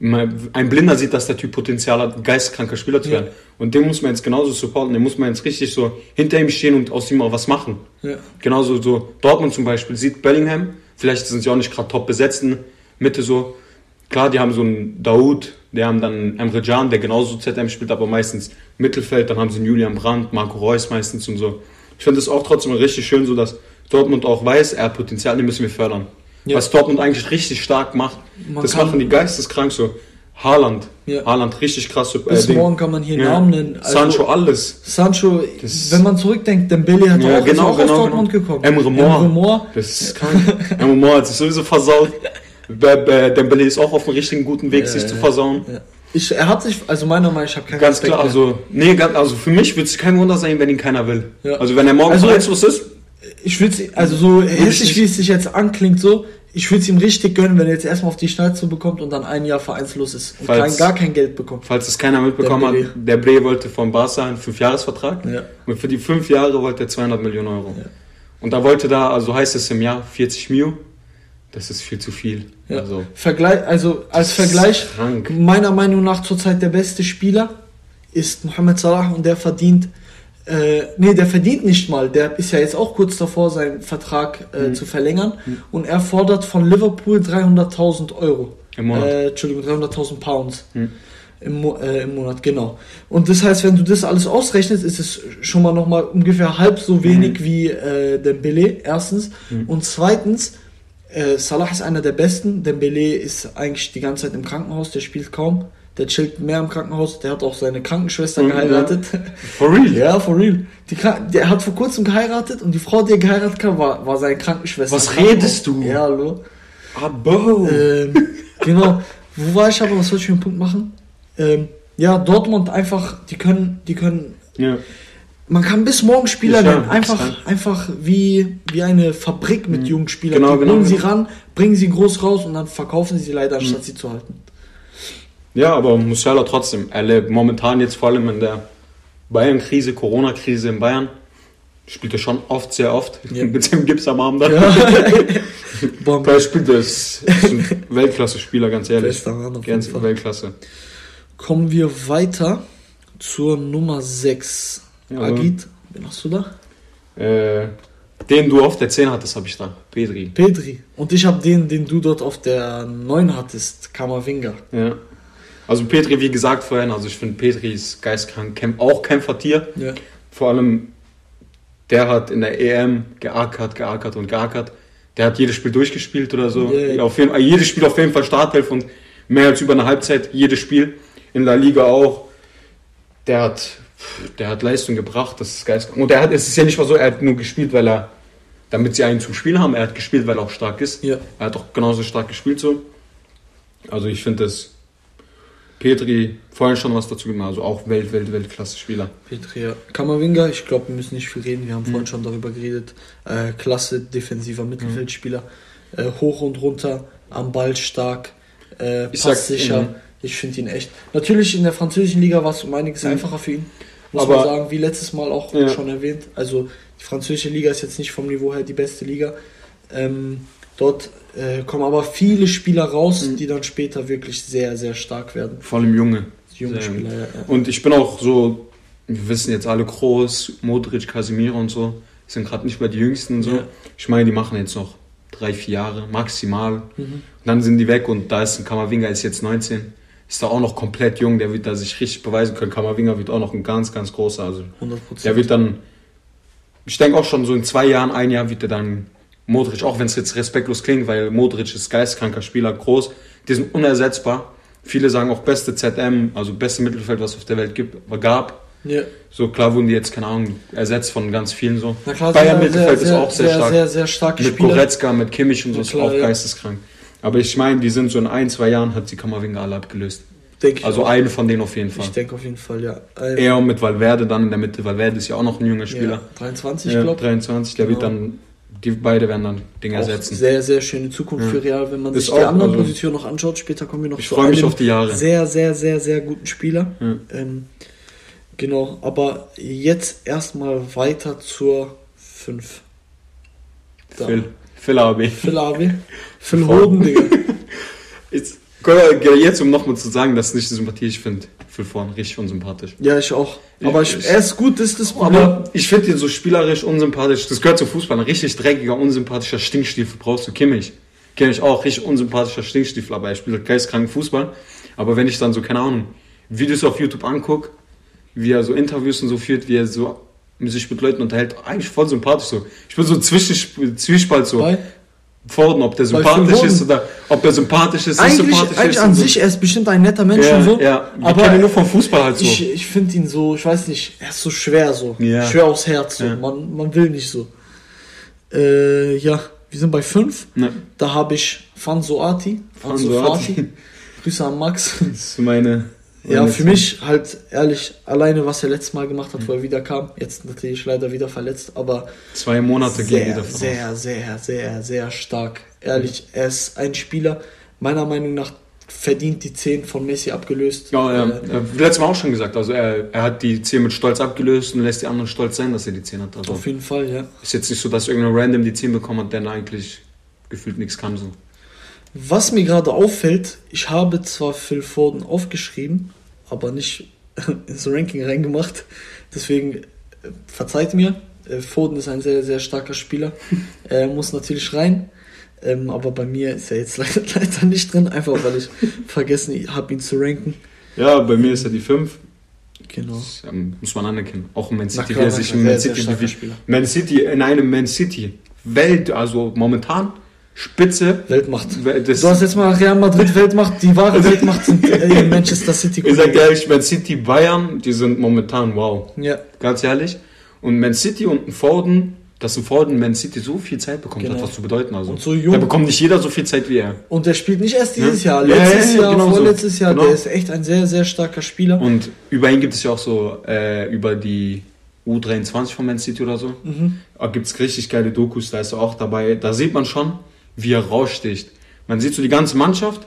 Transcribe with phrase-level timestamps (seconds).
[0.00, 3.14] ein Blinder sieht, dass der Typ Potenzial hat, ein geisteskranker Spieler zu Ja.
[3.16, 3.28] werden.
[3.58, 6.48] Und den muss man jetzt genauso supporten, den muss man jetzt richtig so hinter ihm
[6.50, 7.78] stehen und aus ihm auch was machen.
[8.02, 8.16] ja.
[8.40, 12.58] Genauso so Dortmund zum Beispiel sieht Bellingham, vielleicht sind sie auch nicht gerade top besetzten
[12.98, 13.56] Mitte so.
[14.08, 17.90] Klar, die haben so einen Daoud, die haben dann Emre Can, der genauso ZM spielt,
[17.90, 19.30] aber meistens Mittelfeld.
[19.30, 21.62] Dann haben sie einen Julian Brandt, Marco Reus meistens und so.
[21.98, 23.56] Ich finde es auch trotzdem richtig schön, so dass
[23.90, 26.06] Dortmund auch weiß, er hat Potenzial, den müssen wir fördern.
[26.44, 26.56] Ja.
[26.56, 29.94] Was Dortmund eigentlich richtig stark macht, Man das machen die geisteskrank so.
[30.36, 31.24] Haaland, Ja.
[31.24, 32.10] Haaland richtig krass.
[32.10, 32.56] So, Bis Ding.
[32.56, 33.24] morgen kann man hier Ja.
[33.34, 33.78] Namen nennen.
[33.80, 34.80] Also- Sancho, alles.
[34.84, 38.42] Sancho, Das- wenn man zurückdenkt, Dembele hat Ja, auch, genau, auch genau, aus Dortmund genau.
[38.42, 38.64] gekommen.
[38.64, 39.16] Emre Mor.
[39.16, 39.66] Emre Mor.
[39.74, 40.76] Das ist krank.
[40.78, 42.10] Emre Mor hat sich sowieso versaut.
[42.68, 45.20] Be- Be- Dembele ist auch auf einem richtigen guten Weg, sich Ja, zu ja.
[45.20, 45.64] versauen.
[46.12, 48.58] Ich, er hat sich, also meiner Meinung nach, ich habe keinen Ganz Respekt klar, also,
[48.70, 51.24] nee, also für mich würde es kein Wunder sein, wenn ihn keiner will.
[51.58, 52.82] Also wenn er morgen Also- vereinslos ist,
[53.42, 56.24] Ich würde also so hässlich, wie es sich jetzt anklingt, so,
[56.56, 59.10] ich würde es ihm richtig gönnen, wenn er jetzt erstmal auf die Schnauze bekommt und
[59.10, 61.64] dann ein Jahr vereinslos ist und Falls- kein, gar kein Geld bekommt.
[61.66, 62.86] falls es keiner mitbekommen Dembele.
[62.86, 65.24] hat, der Bre wollte von Barca einen Fünfjahresvertrag.
[65.26, 65.42] Ja.
[65.66, 67.74] Und für die fünf Jahre wollte er 200 Millionen Euro.
[67.76, 67.84] Ja.
[68.40, 70.78] Und da wollte da, also heißt es im Jahr 40 Mio.
[71.52, 72.46] Das ist viel zu viel.
[72.68, 72.78] Ja.
[72.78, 75.30] Also, Vergleich, also als Vergleich, krank.
[75.30, 77.50] meiner Meinung nach zurzeit der beste Spieler
[78.12, 79.88] ist Mohamed Salah und der verdient,
[80.46, 84.46] äh, nee, der verdient nicht mal, der ist ja jetzt auch kurz davor, seinen Vertrag
[84.52, 84.74] äh, Mhm.
[84.74, 85.34] zu verlängern
[85.70, 88.52] und er fordert von Liverpool 300.000 Euro.
[88.76, 89.04] Im Monat.
[89.08, 90.64] Äh, Entschuldigung, 300.000 Pounds.
[90.74, 90.90] Mhm.
[91.40, 92.78] Im, Mo äh, Im Monat, genau.
[93.10, 96.78] Und das heißt, wenn du das alles ausrechnest, ist es schon mal nochmal ungefähr halb
[96.78, 97.44] so wenig Mhm.
[97.44, 99.30] wie äh, Dembele, erstens.
[99.66, 100.54] Und zweitens,
[101.10, 102.62] äh, Salah ist einer der besten.
[102.62, 105.66] Dembele ist eigentlich die ganze Zeit im Krankenhaus, der spielt kaum.
[105.96, 107.20] Der chillt mehr im Krankenhaus.
[107.20, 109.06] Der hat auch seine Krankenschwester Mhm, geheiratet.
[109.58, 109.92] for real.
[109.92, 110.66] ja, for real.
[110.90, 110.96] Die,
[111.32, 114.36] der hat vor kurzem geheiratet und die Frau, die er geheiratet hat, war, war seine
[114.36, 114.96] Krankenschwester.
[114.96, 115.82] Was redest du?
[115.82, 116.42] Ja, hallo.
[117.00, 117.68] Abo.
[117.68, 118.14] Ähm,
[118.60, 119.02] genau.
[119.36, 119.98] Wo war ich aber?
[119.98, 120.92] Was wollte ich für einen Punkt machen?
[121.38, 124.78] Ähm, ja, Dortmund einfach, die können, die können, ja.
[125.48, 126.88] man kann bis morgen Spieler nennen.
[126.88, 130.42] Einfach, einfach wie, wie eine Fabrik mit jungen Spielern.
[130.42, 131.06] Genau, die genau, sie genau.
[131.08, 134.34] ran, bringen sie groß raus und dann verkaufen sie sie leider, anstatt sie zu halten.
[135.54, 136.88] Ja, aber Musiala trotzdem.
[136.90, 138.68] Er lebt momentan jetzt vor allem in der
[139.30, 141.08] Bayern-Krise, Corona-Krise in Bayern.
[141.86, 143.20] Spielt er schon oft, sehr oft.
[143.30, 143.44] Ja.
[143.46, 144.48] Mit seinem Gips am Arm da.
[146.04, 146.32] Bombe.
[146.32, 147.22] Er spielt das.
[147.22, 149.10] ist ein Weltklasse-Spieler, ganz ehrlich.
[149.10, 149.92] Bester Mann auf Ganz.
[149.92, 150.54] Weltklasse.
[151.36, 152.62] Kommen wir weiter
[153.18, 154.82] zur Nummer 6.
[155.10, 156.54] Ja, Agit, wen hast du da?
[157.16, 157.68] Äh,
[158.28, 159.76] den du auf der 10 hattest, habe ich da.
[159.90, 160.30] Pedri.
[160.32, 160.82] Pedri.
[160.96, 164.54] Und ich habe den, den du dort auf der 9 hattest, Kamavinga.
[164.72, 164.96] Ja.
[165.66, 169.68] Also Petri, wie gesagt vorhin, also ich finde Petri ist geistkrank, Kämp auch Kämpfertier.
[169.76, 169.94] Ja.
[170.30, 170.92] Vor allem,
[171.90, 174.72] der hat in der EM geackert, geackert und geackert.
[175.16, 176.72] Der hat jedes Spiel durchgespielt oder so.
[176.72, 177.02] Ja, ja.
[177.02, 178.86] Auf jeden, jedes Spiel auf jeden Fall Startelf und
[179.28, 180.94] mehr als über eine Halbzeit, jedes Spiel.
[181.32, 182.28] In der Liga auch.
[183.26, 183.70] Der hat,
[184.38, 186.02] der hat Leistung gebracht, das ist geistkrank.
[186.02, 188.10] Und er hat, es ist ja nicht mal so, er hat nur gespielt, weil er,
[188.68, 191.02] damit sie einen zum Spiel haben, er hat gespielt, weil er auch stark ist.
[191.02, 191.16] Ja.
[191.38, 192.82] Er hat auch genauso stark gespielt so.
[193.88, 194.73] Also ich finde das
[195.84, 199.10] Petri vorhin schon was dazu gemacht, also auch Welt, Welt, Weltklasse-Spieler.
[199.28, 199.76] Petri, ja.
[199.92, 201.64] Kamavinga, ich glaube, wir müssen nicht viel reden.
[201.64, 201.68] Mhm.
[201.68, 202.94] Wir haben vorhin schon darüber geredet.
[203.26, 205.42] Äh, klasse defensiver Mittelfeldspieler.
[205.94, 208.32] Äh, hoch und runter, am Ball stark,
[208.78, 209.82] äh, passsicher.
[209.82, 209.94] mhm.
[210.22, 210.88] Ich finde ihn echt.
[211.12, 213.66] Natürlich in der französischen Liga war es um einiges einfacher für ihn.
[214.12, 215.68] Muss Aber- man sagen, wie letztes Mal auch Ja.
[215.68, 216.28] schon erwähnt.
[216.34, 219.34] Also die französische Liga ist jetzt nicht vom Niveau her die beste Liga.
[219.92, 223.36] Ähm, dort äh, kommen aber viele Spieler raus, Mhm.
[223.36, 225.58] die dann später wirklich sehr, sehr stark werden.
[225.60, 226.26] Vor allem Junge.
[226.56, 227.26] Junge Sehr Spieler, ja, ja.
[227.48, 228.68] Und ich bin auch so,
[229.08, 233.36] wir wissen jetzt alle Kroos, Modric, Casemiro und so, sind gerade nicht mehr die Jüngsten
[233.36, 233.50] und so.
[233.56, 233.64] Ja.
[233.98, 234.94] Ich meine, die machen jetzt noch
[235.32, 236.82] drei, vier Jahre maximal.
[236.96, 237.02] Mhm.
[237.04, 239.92] Und dann sind die weg und da ist ein Kammerwinger, ist jetzt 19.
[240.28, 242.70] Ist da auch noch komplett jung, der wird da sich richtig beweisen können.
[242.70, 244.44] Kammerwinger wird auch noch ein ganz, ganz großer.
[244.44, 245.24] Also 100 Prozent.
[245.24, 245.78] Der wird dann,
[246.86, 249.06] ich denke auch schon so in zwei Jahren, ein Jahr wird er dann
[249.46, 253.10] Modric, auch wenn es jetzt respektlos klingt, weil Modric ist geistkranker Spieler, groß,
[253.48, 254.52] die sind unersetzbar.
[254.82, 258.64] Viele sagen auch beste ZM, also beste Mittelfeld, was es auf der Welt gibt, gab.
[258.84, 259.02] Ja.
[259.30, 261.96] So klar wurden die jetzt, keine Ahnung, ersetzt von ganz vielen so.
[262.04, 263.70] Na klar, Bayern sehr, Mittelfeld sehr, ist auch sehr, sehr, stark.
[263.72, 264.68] sehr, sehr starke mit Spieler.
[264.68, 266.20] Goretzka, mit Kimmich und so ist auch ja.
[266.20, 266.78] geisteskrank.
[267.22, 270.24] Aber ich meine, die sind so in ein, zwei Jahren hat sie Kammerwinger alle abgelöst.
[270.62, 270.86] Denke ich.
[270.86, 272.04] Also einen von denen auf jeden Fall.
[272.04, 273.00] Ich denke auf jeden Fall, ja.
[273.20, 274.84] Ähm, Er mit Valverde dann in der Mitte.
[274.84, 276.12] Valverde ist ja auch noch ein junger Spieler.
[276.12, 278.12] ja, 23, Ja, glaube 23, der wird Genau.
[278.12, 278.38] dann,
[278.82, 280.34] die beide werden dann Dinge ersetzen.
[280.34, 281.50] sehr, sehr schöne Zukunft Ja.
[281.52, 283.58] für Real, wenn man Ist sich die auch, anderen also- Positionen noch anschaut.
[283.58, 285.14] Später kommen wir noch Ich zu freue mich einem auf die Jahre.
[285.14, 286.92] sehr, sehr, sehr, sehr guten Spieler.
[287.00, 287.16] Ja.
[287.38, 287.66] Ähm,
[288.56, 292.80] genau, aber jetzt erstmal weiter zur 5.
[294.16, 294.26] Da.
[294.26, 294.44] Phil,
[294.76, 295.28] Phil AB.
[295.28, 295.90] Phil Avi.
[296.38, 297.22] Phil Hoden, Digga.
[298.30, 298.58] Jetzt,
[299.40, 302.94] jetzt um nochmal zu sagen, dass ich nicht Sympathie, ich finde Phil Vorn richtig unsympathisch.
[303.00, 303.58] Ja, ich auch.
[303.82, 305.42] Aber ich, Ich- er ist gut, das ist das Problem.
[305.42, 307.48] Aber ich finde ihn so spielerisch unsympathisch.
[307.48, 308.16] Das gehört zum Fußball.
[308.18, 310.52] Ein richtig dreckiger, unsympathischer Stinkstiefel brauchst du.
[310.52, 310.92] Kimmich.
[311.34, 311.84] Kimmich auch.
[311.84, 314.52] Richtig unsympathischer Stinkstiefel, aber er spielt geistkranken Fußball.
[314.96, 316.06] Aber wenn ich dann so, keine Ahnung,
[316.48, 317.70] Videos auf YouTube angucke,
[318.36, 320.20] wie er so Interviews und so führt, wie er so
[320.60, 322.64] sich mit Leuten unterhält, eigentlich voll sympathisch so.
[322.88, 324.60] Ich bin so zwischen Zwiespalt so.
[324.60, 324.78] Weil
[325.46, 329.02] Forden, ob der sympathisch ist oder ob er sympathisch ist, eigentlich, sympathisch eigentlich ist.
[329.02, 329.22] an so.
[329.22, 330.80] sich, er ist bestimmt ein netter Mensch ja, und so.
[330.80, 331.10] ja.
[331.18, 332.44] Wir aber nur vom Fußball halt so.
[332.44, 335.16] Ich, ich finde ihn so, ich weiß nicht, er ist so schwer so.
[335.18, 335.46] Ja.
[335.46, 336.24] Schwer aufs Herz so.
[336.24, 337.46] Man, man will nicht so.
[338.52, 339.38] Äh, ja,
[339.70, 340.46] wir sind bei 5.
[340.54, 342.62] ne, Da habe ich Fansoati.
[342.80, 343.52] Fanzo Fansoati.
[343.52, 343.68] Ati.
[344.22, 344.94] Grüße an Max.
[345.00, 345.90] Das ist meine.
[346.26, 349.82] Ja, für mich halt ehrlich, alleine was er letztes Mal gemacht hat, wo er wieder
[349.82, 350.10] kam.
[350.16, 353.60] Jetzt natürlich leider wieder verletzt, aber Zwei Monate gehen sehr, wieder voraus.
[353.60, 355.60] sehr, sehr, sehr, sehr stark.
[355.80, 357.42] Ehrlich, er ist ein Spieler,
[357.78, 358.52] meiner Meinung nach
[358.86, 360.92] verdient die 10 von Messi abgelöst.
[360.92, 361.24] Ja, ja.
[361.24, 362.56] Äh, Letztes Mal auch schon gesagt.
[362.56, 365.72] Also er, er hat die 10 mit Stolz abgelöst und lässt die anderen stolz sein,
[365.72, 366.36] dass er die 10 hat.
[366.36, 367.26] Also auf jeden Fall, ja.
[367.42, 370.00] ist jetzt nicht so, dass irgendein Random die 10 bekommen hat, der eigentlich
[370.48, 371.16] gefühlt nichts kann.
[371.16, 371.32] So.
[372.14, 376.10] Was mir gerade auffällt, ich habe zwar Phil Foden aufgeschrieben,
[376.50, 377.08] aber nicht
[377.66, 378.84] ins Ranking reingemacht.
[379.34, 379.82] Deswegen äh,
[380.46, 381.14] verzeiht mir.
[381.48, 383.32] Äh, Foden ist ein sehr, sehr starker Spieler.
[383.88, 385.10] Er muss natürlich rein.
[385.62, 388.68] Ähm, aber bei mir ist er jetzt leider, leider nicht drin, einfach weil ich
[389.06, 390.54] vergessen habe, ihn zu ranken.
[390.96, 392.18] Ja, bei mir ist er die 5.
[392.88, 393.14] Genau.
[393.14, 394.50] Das ähm, muss man anerkennen.
[394.54, 396.06] Auch Man City, er na sich in Man City.
[396.66, 398.34] Man City, in einem Man City
[398.64, 400.12] Welt, also momentan
[400.54, 401.24] Spitze.
[401.28, 401.68] Weltmacht.
[402.06, 406.02] Das, Du hast jetzt mal Real Madrid Weltmacht, die wahre Weltmacht sind äh, Manchester City.
[406.06, 409.10] ich sag ehrlich, Man City, Bayern, die sind momentan wow.
[409.16, 410.16] Ja, Ganz ehrlich.
[410.62, 414.22] Und Man City und ein Foden, dass ein Foden Man City so viel Zeit bekommt,
[414.24, 414.36] Genau.
[414.36, 414.94] hat was zu bedeuten.
[414.94, 415.10] Also.
[415.10, 415.54] Und so jung.
[415.54, 416.94] Da bekommt nicht jeder so viel Zeit wie er.
[417.08, 418.42] und der spielt nicht erst dieses Ja.
[418.42, 419.36] Jahr, Ja, letztes ja, ja, Jahr, genau so.
[419.36, 419.92] vorletztes Jahr.
[419.92, 420.04] Genau.
[420.06, 421.80] Der ist echt ein sehr, sehr starker Spieler.
[421.80, 424.62] Und über ihn gibt es ja auch so, äh, über die
[425.06, 426.98] U23 von Man City oder so, Mhm.
[427.18, 429.34] da gibt es richtig geile Dokus, da ist er auch dabei.
[429.34, 430.12] Da sieht man schon,
[430.56, 431.50] wie er raussticht.
[431.86, 433.06] Man sieht so die ganze Mannschaft,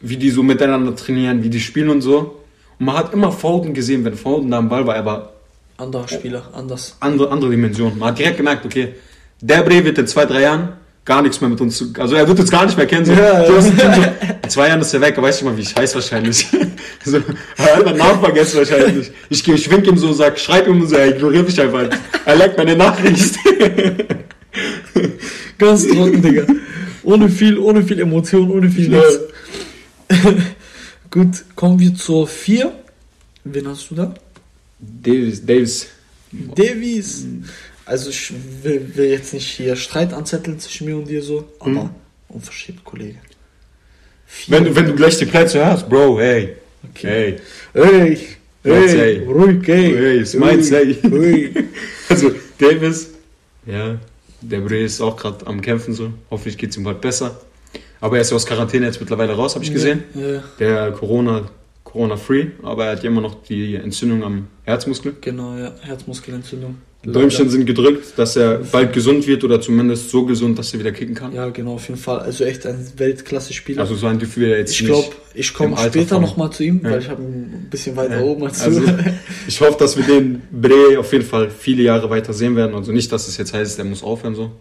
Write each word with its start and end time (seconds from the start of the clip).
wie 0.00 0.16
die 0.16 0.30
so 0.30 0.42
miteinander 0.42 0.94
trainieren, 0.94 1.42
wie 1.42 1.50
die 1.50 1.60
spielen 1.60 1.90
und 1.90 2.02
so. 2.02 2.40
Und 2.78 2.86
man 2.86 2.96
hat 2.96 3.12
immer 3.12 3.32
Foden 3.32 3.72
gesehen, 3.74 4.04
wenn 4.04 4.14
Foden 4.14 4.50
da 4.50 4.58
am 4.58 4.68
Ball 4.68 4.86
war, 4.86 4.96
er 4.96 5.04
war 5.04 5.32
Anderer 5.78 6.08
Spieler, 6.08 6.42
anders. 6.54 6.96
andere, 7.00 7.30
andere 7.30 7.50
Dimension. 7.50 7.98
Man 7.98 8.10
hat 8.10 8.18
direkt 8.18 8.38
gemerkt, 8.38 8.64
okay, 8.64 8.94
der 9.40 9.62
Bre 9.62 9.84
wird 9.84 9.98
in 9.98 10.06
zwei, 10.06 10.24
drei 10.24 10.40
Jahren 10.42 10.72
gar 11.04 11.20
nichts 11.22 11.40
mehr 11.40 11.50
mit 11.50 11.60
uns 11.60 11.76
zu, 11.76 11.92
also 11.98 12.16
er 12.16 12.26
wird 12.26 12.40
uns 12.40 12.50
gar 12.50 12.64
nicht 12.64 12.76
mehr 12.76 12.86
kennen. 12.86 13.04
So. 13.04 13.12
Ja, 13.12 13.46
so, 13.46 13.60
so, 13.60 13.68
in 13.68 14.50
zwei 14.50 14.68
Jahren 14.68 14.80
ist 14.80 14.94
er 14.94 15.02
weg, 15.02 15.16
er 15.16 15.22
weiß 15.22 15.42
nicht 15.42 15.50
mal, 15.50 15.56
wie 15.56 15.62
ich 15.62 15.76
heiße 15.76 15.94
wahrscheinlich. 15.96 16.46
so, 17.04 17.18
er 17.58 17.76
hat 17.76 17.84
meinen 17.84 17.98
Namen 17.98 18.20
vergessen 18.20 18.58
wahrscheinlich. 18.58 19.10
Ich, 19.28 19.46
ich 19.46 19.70
wink 19.70 19.86
ihm 19.86 19.98
so, 19.98 20.12
sag, 20.14 20.38
schreib 20.38 20.66
ihm 20.66 20.86
so, 20.86 20.96
er 20.96 21.08
ignoriert 21.08 21.46
mich 21.46 21.60
einfach. 21.60 21.90
Er 22.24 22.36
liked 22.36 22.56
meine 22.56 22.74
Nachricht. 22.74 23.36
Ganz 25.58 25.86
trocken, 25.88 26.22
Digga. 26.22 26.46
Ohne 27.02 27.28
viel, 27.28 27.58
ohne 27.58 27.82
viel 27.84 28.00
Emotion, 28.00 28.50
ohne 28.50 28.68
viel 28.70 28.88
nichts. 28.88 29.20
Gut, 31.10 31.44
kommen 31.54 31.78
wir 31.78 31.94
zur 31.94 32.26
4. 32.26 32.72
Wen 33.44 33.68
hast 33.68 33.90
du 33.90 33.94
da? 33.94 34.14
Davis, 34.78 35.44
Davis. 35.44 35.86
Davies. 36.32 37.26
Also 37.84 38.10
ich 38.10 38.32
will, 38.62 38.90
will 38.94 39.10
jetzt 39.10 39.32
nicht 39.32 39.46
hier 39.48 39.76
Streit 39.76 40.12
anzetteln 40.12 40.58
zwischen 40.58 40.86
mir 40.88 40.96
und 40.96 41.08
dir 41.08 41.22
so, 41.22 41.44
aber 41.60 41.70
Mhm. 41.84 41.90
unverschämt, 42.28 42.84
Kollege. 42.84 43.18
Vier. 44.26 44.56
Wenn, 44.56 44.64
du- 44.64 44.74
wenn 44.76 44.86
du 44.86 44.94
gleich 44.94 45.16
die 45.18 45.26
Plätze 45.26 45.64
hörst, 45.64 45.88
Bro, 45.88 46.18
hey, 46.18 46.56
Okay. 46.90 47.06
hey, 47.06 47.36
Hey, 47.72 48.18
hey, 48.64 48.98
ey. 49.00 49.18
ruhig, 49.24 49.62
hey. 49.66 49.94
hey, 49.96 50.20
ist 50.20 50.34
meins, 50.34 50.70
hey. 50.72 50.96
Hey. 51.00 51.52
Also, 52.08 52.32
Davis, 52.58 53.10
ja, 53.64 53.98
der 54.40 54.60
Bre 54.60 54.80
ist 54.80 55.00
auch 55.00 55.16
gerade 55.16 55.46
am 55.46 55.60
Kämpfen 55.60 55.94
so. 55.94 56.10
Hoffentlich 56.30 56.58
geht 56.58 56.70
es 56.70 56.76
ihm 56.76 56.84
bald 56.84 57.00
besser. 57.00 57.40
Aber 58.00 58.16
er 58.16 58.22
ist 58.22 58.30
ja 58.30 58.36
aus 58.36 58.46
Quarantäne 58.46 58.86
jetzt 58.86 59.00
mittlerweile 59.00 59.32
raus, 59.34 59.54
habe 59.54 59.64
ich 59.64 59.72
gesehen. 59.72 60.04
Ja, 60.14 60.42
Der 60.58 60.92
Corona, 60.92 61.48
Corona-free, 61.84 62.48
aber 62.62 62.86
er 62.86 62.92
hat 62.92 63.02
ja 63.02 63.10
immer 63.10 63.22
noch 63.22 63.42
die 63.44 63.74
Entzündung 63.76 64.22
am 64.22 64.46
Herzmuskel. 64.64 65.16
genau, 65.20 65.56
ja. 65.56 65.72
Herzmuskelentzündung. 65.80 66.76
Däumchen 67.12 67.48
sind 67.48 67.66
gedrückt, 67.66 68.14
dass 68.16 68.36
er 68.36 68.58
bald 68.58 68.92
gesund 68.92 69.26
wird 69.26 69.44
oder 69.44 69.60
zumindest 69.60 70.10
so 70.10 70.24
gesund, 70.26 70.58
dass 70.58 70.72
er 70.72 70.80
wieder 70.80 70.92
kicken 70.92 71.14
kann. 71.14 71.32
Ja, 71.32 71.48
genau, 71.50 71.74
auf 71.74 71.88
jeden 71.88 72.00
Fall. 72.00 72.20
Also 72.20 72.44
echt 72.44 72.66
ein 72.66 72.86
Weltklasse-Spieler. 72.96 73.80
Also 73.80 73.94
so 73.94 74.06
ein 74.06 74.20
er 74.20 74.58
jetzt 74.58 74.72
ich 74.72 74.84
glaube, 74.84 75.08
ich 75.34 75.54
komme 75.54 75.76
später 75.78 76.18
nochmal 76.18 76.50
zu 76.50 76.64
ihm, 76.64 76.80
Ja. 76.82 76.90
weil 76.90 77.00
ich 77.00 77.08
habe 77.08 77.22
ihn 77.22 77.28
ein 77.28 77.68
bisschen 77.70 77.96
weiter 77.96 78.18
Ja. 78.18 78.22
oben 78.24 78.44
als 78.44 78.62
Also, 78.62 78.82
ich 79.46 79.60
hoffe, 79.60 79.76
dass 79.78 79.96
wir 79.96 80.04
den 80.04 80.42
Bre 80.50 80.98
auf 80.98 81.12
jeden 81.12 81.24
Fall 81.24 81.50
viele 81.50 81.82
Jahre 81.82 82.10
weiter 82.10 82.32
sehen 82.32 82.56
werden. 82.56 82.74
Also 82.74 82.92
nicht, 82.92 83.10
dass 83.12 83.28
es 83.28 83.36
jetzt 83.36 83.54
heißt, 83.54 83.78
er 83.78 83.84
muss 83.84 84.02
aufhören 84.02 84.34
so. 84.34 84.52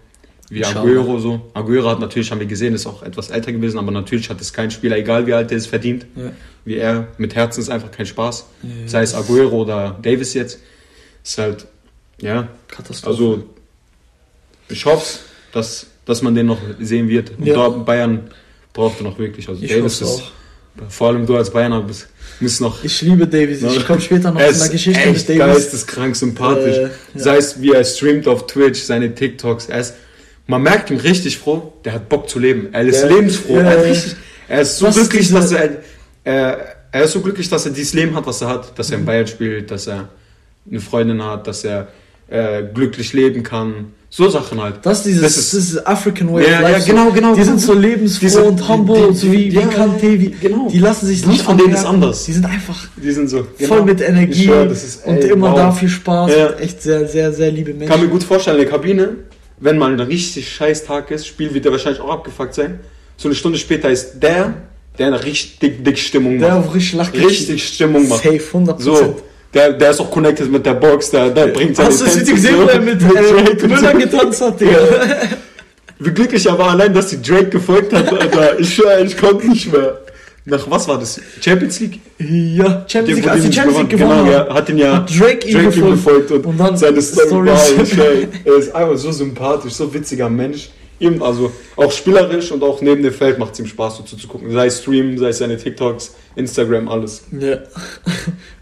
Wie. 0.50 0.64
Aguero 0.64 1.18
so. 1.18 1.42
Aguero 1.54 1.90
hat 1.90 2.00
natürlich, 2.00 2.30
haben 2.30 2.40
wir 2.40 2.46
gesehen, 2.46 2.76
ist 2.76 2.86
auch 2.86 3.02
etwas 3.02 3.32
älter 3.32 3.52
gewesen, 3.52 3.80
aber 3.80 3.92
natürlich 3.92 4.30
hat 4.30 4.40
es 4.42 4.54
kein 4.54 4.70
Spieler, 4.70 4.96
egal 4.98 5.26
wie 5.26 5.34
alt 5.34 5.52
er 5.52 5.58
ist, 5.58 5.66
verdient. 5.68 6.06
Ja. 6.16 6.32
Wie 6.66 6.76
er. 6.76 7.08
Mit 7.18 7.34
Herzen 7.36 7.62
ist 7.62 7.70
einfach 7.70 7.92
kein 7.92 8.06
Spaß. 8.06 8.46
Sei 8.86 9.02
es 9.02 9.16
Aguero 9.16 9.64
oder 9.64 9.98
Davis 10.02 10.34
jetzt. 10.36 10.60
Ist 11.24 11.40
halt, 11.40 11.66
ja. 12.22 12.48
Katastrophe. 12.68 13.10
Also, 13.10 13.44
ich 14.70 14.86
hoffe, 14.86 15.20
dass, 15.52 15.88
dass 16.06 16.22
man 16.22 16.36
den 16.36 16.48
noch 16.48 16.60
sehen 16.80 17.08
wird. 17.08 17.32
Und 17.38 17.46
Ja. 17.46 17.68
Bayern 17.70 18.30
braucht 18.74 19.00
er 19.00 19.04
noch 19.04 19.20
wirklich. 19.20 19.48
Also 19.48 19.62
ich 19.64 19.70
Davis 19.72 20.02
ist, 20.02 20.08
auch. 20.10 20.32
vor 20.90 21.10
allem 21.10 21.26
du 21.26 21.36
als 21.38 21.50
Bayerner 21.52 21.82
bist, 21.82 22.08
bist 22.40 22.62
noch 22.62 22.84
Ich 22.84 23.02
liebe 23.02 23.28
Davies. 23.28 23.62
Ich 23.64 23.86
komme 23.86 24.02
später 24.02 24.32
noch 24.32 24.40
er 24.40 24.50
zu 24.50 24.56
einer 24.56 24.66
ist 24.66 24.72
Geschichte 24.72 25.00
echt 25.02 25.30
mit 25.30 25.40
Davies. 25.40 25.56
geisteskrank 25.56 26.16
sympathisch. 26.16 26.78
Äh, 26.78 26.84
ja. 26.84 26.90
Sei 27.16 27.38
es 27.38 27.62
wie 27.62 27.72
er 27.72 27.84
streamt 27.84 28.28
auf 28.28 28.48
Twitch, 28.48 28.82
seine 28.82 29.14
TikToks. 29.14 29.68
Er 29.68 29.80
ist, 29.80 29.94
man 30.48 30.62
merkt 30.64 30.90
ihm 30.90 30.98
richtig 30.98 31.38
froh, 31.38 31.74
der 31.86 31.94
hat 31.94 32.10
Bock 32.10 32.28
zu 32.30 32.40
leben. 32.40 32.70
Er 32.74 32.82
ist 32.84 33.02
Der- 33.02 33.10
lebensfroh. 33.12 33.56
ja, 33.56 33.62
er, 33.62 33.78
hat 33.80 33.86
richtig, 33.86 34.16
er 34.48 34.62
ist 34.62 34.78
so 34.78 34.88
ist 34.88 34.96
glücklich, 34.96 35.22
diese- 35.28 35.34
dass 35.36 35.52
er, 35.52 35.70
er, 36.24 36.76
er 36.92 37.04
ist 37.04 37.12
so 37.14 37.22
glücklich, 37.22 37.48
dass 37.50 37.66
er 37.66 37.72
dieses 37.72 37.94
Leben 37.94 38.16
hat, 38.16 38.26
was 38.26 38.42
er 38.42 38.50
hat. 38.50 38.78
Dass 38.78 38.90
er 38.92 38.98
in 38.98 39.06
Bayern 39.06 39.28
spielt, 39.28 39.70
dass 39.72 39.88
er 39.88 40.10
eine 40.70 40.82
Freundin 40.82 41.24
hat, 41.24 41.46
dass 41.48 41.64
er 41.64 41.88
äh, 42.30 42.64
glücklich 42.74 43.14
leben 43.14 43.44
kann. 43.44 43.94
So 44.10 44.30
Sachen 44.30 44.62
halt. 44.64 44.76
Das 44.84 45.00
ist 45.00 45.08
dieses 45.08 45.22
Das 45.24 45.36
das 45.36 45.54
ist- 45.54 45.72
ist 45.74 45.88
African 45.88 46.34
Way 46.34 46.44
Ja, 46.44 46.48
of 46.48 46.54
ja, 46.62 46.70
Life. 46.70 46.82
so. 46.82 46.88
genau, 46.88 47.12
genau, 47.12 47.34
Die 47.36 47.42
genau. 47.42 47.52
sind 47.52 47.60
so 47.60 47.74
lebensfroh 47.74 48.26
Die 48.26 48.30
sind- 48.30 48.46
und 48.46 48.68
humble 48.70 48.96
die- 48.96 49.04
und 49.04 49.14
so 49.16 49.32
wie, 49.32 49.38
die- 49.50 49.52
wie 49.52 49.56
ja, 49.60 49.68
Kante, 49.68 50.20
wie, 50.20 50.30
genau. 50.30 50.70
die 50.72 50.80
lassen 50.80 51.06
sich 51.08 51.26
nicht 51.28 51.42
von 51.42 51.58
denen 51.58 51.74
ist 51.74 51.84
anders. 51.86 52.24
Die 52.24 52.32
sind 52.32 52.46
einfach 52.46 52.88
Die 52.96 53.12
sind 53.12 53.30
so. 53.30 53.46
voll 53.68 53.84
mit 53.84 54.00
Energie 54.02 54.46
schwör, 54.46 54.72
ist, 54.72 55.06
und 55.06 55.18
ey, 55.18 55.32
immer 55.32 55.50
wow. 55.52 55.58
da 55.58 55.72
viel 55.74 55.90
Spaß. 55.90 56.32
Ja. 56.32 56.48
und 56.52 56.60
Echt 56.62 56.82
sehr, 56.82 57.08
sehr, 57.10 57.34
sehr 57.34 57.52
liebe 57.52 57.72
Kann 57.72 57.80
mir 57.82 57.88
Menschen. 57.90 58.10
gut 58.10 58.24
vorstellen, 58.24 58.58
in 58.58 58.64
der 58.64 58.72
Kabine, 58.72 59.10
wenn 59.60 59.78
mal 59.78 59.92
ein 59.92 60.00
richtig 60.00 60.50
scheiß 60.50 60.86
Tag 60.86 61.12
ist, 61.12 61.28
Spiel 61.28 61.54
wird 61.54 61.66
er 61.66 61.74
wahrscheinlich 61.74 62.00
auch 62.02 62.12
abgefuckt 62.12 62.54
sein. 62.54 62.80
So 63.18 63.28
eine 63.28 63.36
Stunde 63.36 63.58
später 63.58 63.90
ist 63.90 64.20
der, 64.22 64.54
der 64.98 65.08
eine 65.08 65.24
richtig 65.26 65.84
dick 65.84 65.98
Stimmung 66.00 66.40
Der 66.40 66.56
macht. 66.56 66.68
auf 66.70 66.76
richtig 66.76 66.94
lacht. 66.94 67.14
Richtig 67.18 67.68
Stimmung 67.68 68.08
macht. 68.08 68.24
Safe, 68.24 68.40
100%. 68.40 68.80
So, 68.82 69.18
der, 69.56 69.74
der 69.74 69.92
ist 69.92 70.02
auch 70.02 70.12
connected 70.12 70.52
mit 70.52 70.66
der 70.66 70.74
Box, 70.74 71.10
der, 71.12 71.30
der 71.30 71.48
bringt 71.48 71.78
seine 71.78 71.90
Hast 71.90 72.02
du 72.02 72.20
Video 72.20 72.36
gesehen, 72.36 72.56
wo 72.62 72.68
er 72.68 72.82
mit 72.82 73.02
Drake 73.02 73.64
äh, 73.64 73.68
Müller 73.68 73.92
so. 73.92 73.98
getanzt 73.98 74.42
hat, 74.42 74.60
Digga? 74.60 74.78
Wie 75.98 76.12
glücklich 76.12 76.46
er 76.46 76.60
war 76.60 76.72
allein, 76.72 76.94
dass 76.94 77.08
die 77.08 77.22
Drake 77.22 77.50
gefolgt 77.50 77.94
hat, 77.94 78.12
Alter. 78.12 78.60
Ich 78.60 78.76
schwör, 78.76 79.00
ich 79.02 79.18
konnte 79.18 79.48
nicht 79.48 79.72
mehr. 79.72 80.02
Nach 80.48 80.70
was 80.70 80.88
war 80.88 81.00
das? 81.00 81.20
Champions 81.42 81.80
League? 81.80 82.00
Ja, 82.20 82.86
Champions 82.88 83.20
League, 83.20 83.28
als 83.28 83.44
die 83.44 83.54
Champions 83.54 83.80
League 83.80 83.90
gewonnen 83.90 84.26
Genau, 84.26 84.32
ja, 84.32 84.54
hat 84.54 84.70
ihn 84.70 84.78
ja 84.78 84.98
Hat 84.98 85.20
Drake 85.20 85.48
ihm 85.48 85.64
gefolgt. 85.64 85.92
gefolgt 85.92 86.32
und, 86.32 86.46
Und 86.46 86.58
dann 86.60 86.78
seine 86.78 87.02
Story. 87.02 87.50
Wow, 87.50 87.74
ich 87.82 87.90
schwör, 87.90 88.12
er 88.46 88.56
ist 88.58 88.76
einfach 88.76 88.98
so 88.98 89.12
sympathisch, 89.12 89.74
so 89.74 89.92
witziger 89.92 90.30
Mensch. 90.30 90.70
Ihm, 91.00 91.22
also 91.22 91.52
auch 91.76 91.92
spielerisch 91.92 92.52
und 92.52 92.64
auch 92.64 92.82
neben 92.82 93.04
dem 93.04 93.14
Feld 93.14 93.38
macht 93.38 93.54
es 93.54 93.60
ihm 93.60 93.66
Spaß, 93.66 93.98
so 93.98 94.04
zuzugucken. 94.04 94.52
Sei 94.52 94.68
es 94.68 94.80
Stream, 94.82 95.18
sei 95.18 95.30
es 95.30 95.40
seine 95.40 95.58
TikToks, 95.58 96.16
Instagram, 96.36 96.88
alles. 96.88 97.24
Ja. 97.40 97.58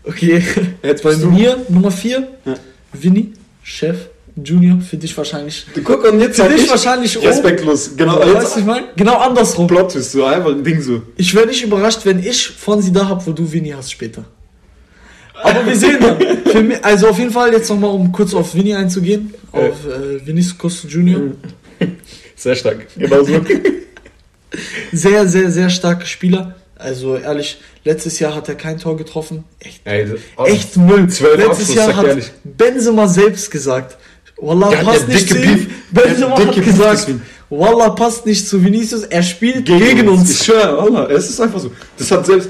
Okay. 0.06 0.44
Jetzt 0.84 1.02
Bei 1.04 1.14
du. 1.16 1.28
mir, 1.28 1.58
Nummer 1.70 1.90
4, 1.90 2.28
Ja. 2.46 2.56
Vinny, 2.92 3.32
Chef, 3.64 3.96
Junior, 4.36 4.82
für 4.82 4.98
dich 4.98 5.18
wahrscheinlich. 5.18 5.66
Guck, 5.82 6.04
und 6.12 6.20
jetzt 6.20 6.42
Für 6.42 6.50
dich 6.50 6.64
ich, 6.64 6.70
wahrscheinlich 6.70 7.18
oben. 7.18 7.28
respektlos. 7.28 7.92
Genau, 7.96 8.20
Weißt 8.20 8.28
du, 8.34 8.38
jetzt 8.40 8.58
ich 8.58 8.66
meine? 8.66 8.88
Genau 8.98 9.16
andersrum. 9.20 9.66
Plot 9.68 9.94
Twist, 9.94 10.12
so 10.12 10.26
einfach 10.26 10.50
ein 10.52 10.62
Ding 10.62 10.82
so. 10.82 11.04
Ich 11.16 11.34
wäre 11.34 11.48
nicht 11.48 11.64
überrascht, 11.64 12.02
wenn 12.04 12.20
ich 12.20 12.50
Fonsi 12.50 12.92
da 12.92 13.08
hab, 13.08 13.26
wo 13.26 13.32
du 13.32 13.50
Vinny 13.50 13.70
hast 13.70 13.92
später. 13.94 14.26
Aber 15.42 15.66
wir 15.66 15.76
sehen 15.76 15.98
dann. 16.02 16.18
Für 16.52 16.62
mich, 16.62 16.84
also 16.84 17.08
auf 17.08 17.18
jeden 17.20 17.32
Fall 17.32 17.54
jetzt 17.54 17.70
nochmal, 17.70 17.92
um 17.92 18.12
kurz 18.12 18.34
auf 18.34 18.54
Vinny 18.54 18.74
einzugehen. 18.76 19.34
Auf 19.54 19.86
äh, 19.88 20.26
Vinicius 20.26 20.86
Junior. 20.90 21.22
Sehr 22.44 22.56
stark. 22.56 22.88
Genau 22.98 23.24
so. 23.24 23.34
Sehr, 24.92 25.28
sehr, 25.28 25.50
sehr 25.50 25.70
starker 25.72 26.06
Spieler. 26.06 26.56
Also 26.76 27.18
ehrlich, 27.18 27.60
letztes 27.84 28.20
Jahr 28.20 28.36
hat 28.36 28.50
er 28.50 28.56
kein 28.56 28.78
Tor 28.78 28.98
getroffen. 28.98 29.46
Echt, 29.60 29.82
Ey, 29.86 30.06
oh, 30.38 30.44
echt 30.44 30.78
Müll. 30.78 31.06
Letztes 31.06 31.30
Abschluss, 31.32 31.74
Jahr 31.74 31.96
hat 31.96 32.06
ehrlich. 32.06 32.32
Benzema 32.44 33.08
selbst 33.08 33.50
gesagt. 33.50 33.98
Wallah, 34.38 34.70
Der 34.70 34.78
passt 34.84 35.08
nicht 35.08 35.28
zu 35.30 35.42
ihm. 35.42 35.68
Benzema 35.92 36.38
hat 36.38 36.54
gesagt. 36.54 37.08
Wallah, 37.50 37.90
passt 37.92 38.26
nicht 38.28 38.48
zu 38.48 38.64
Vinicius. 38.64 39.06
Er 39.06 39.24
spielt 39.24 39.66
gegen, 39.66 40.08
uns. 40.10 40.30
Ich 40.30 40.46
schwöre, 40.46 40.78
Allah, 40.78 41.10
es 41.10 41.30
ist 41.30 41.40
einfach 41.40 41.60
so. 41.60 41.72
Das 41.98 42.12
hat 42.12 42.26
selbst. 42.26 42.50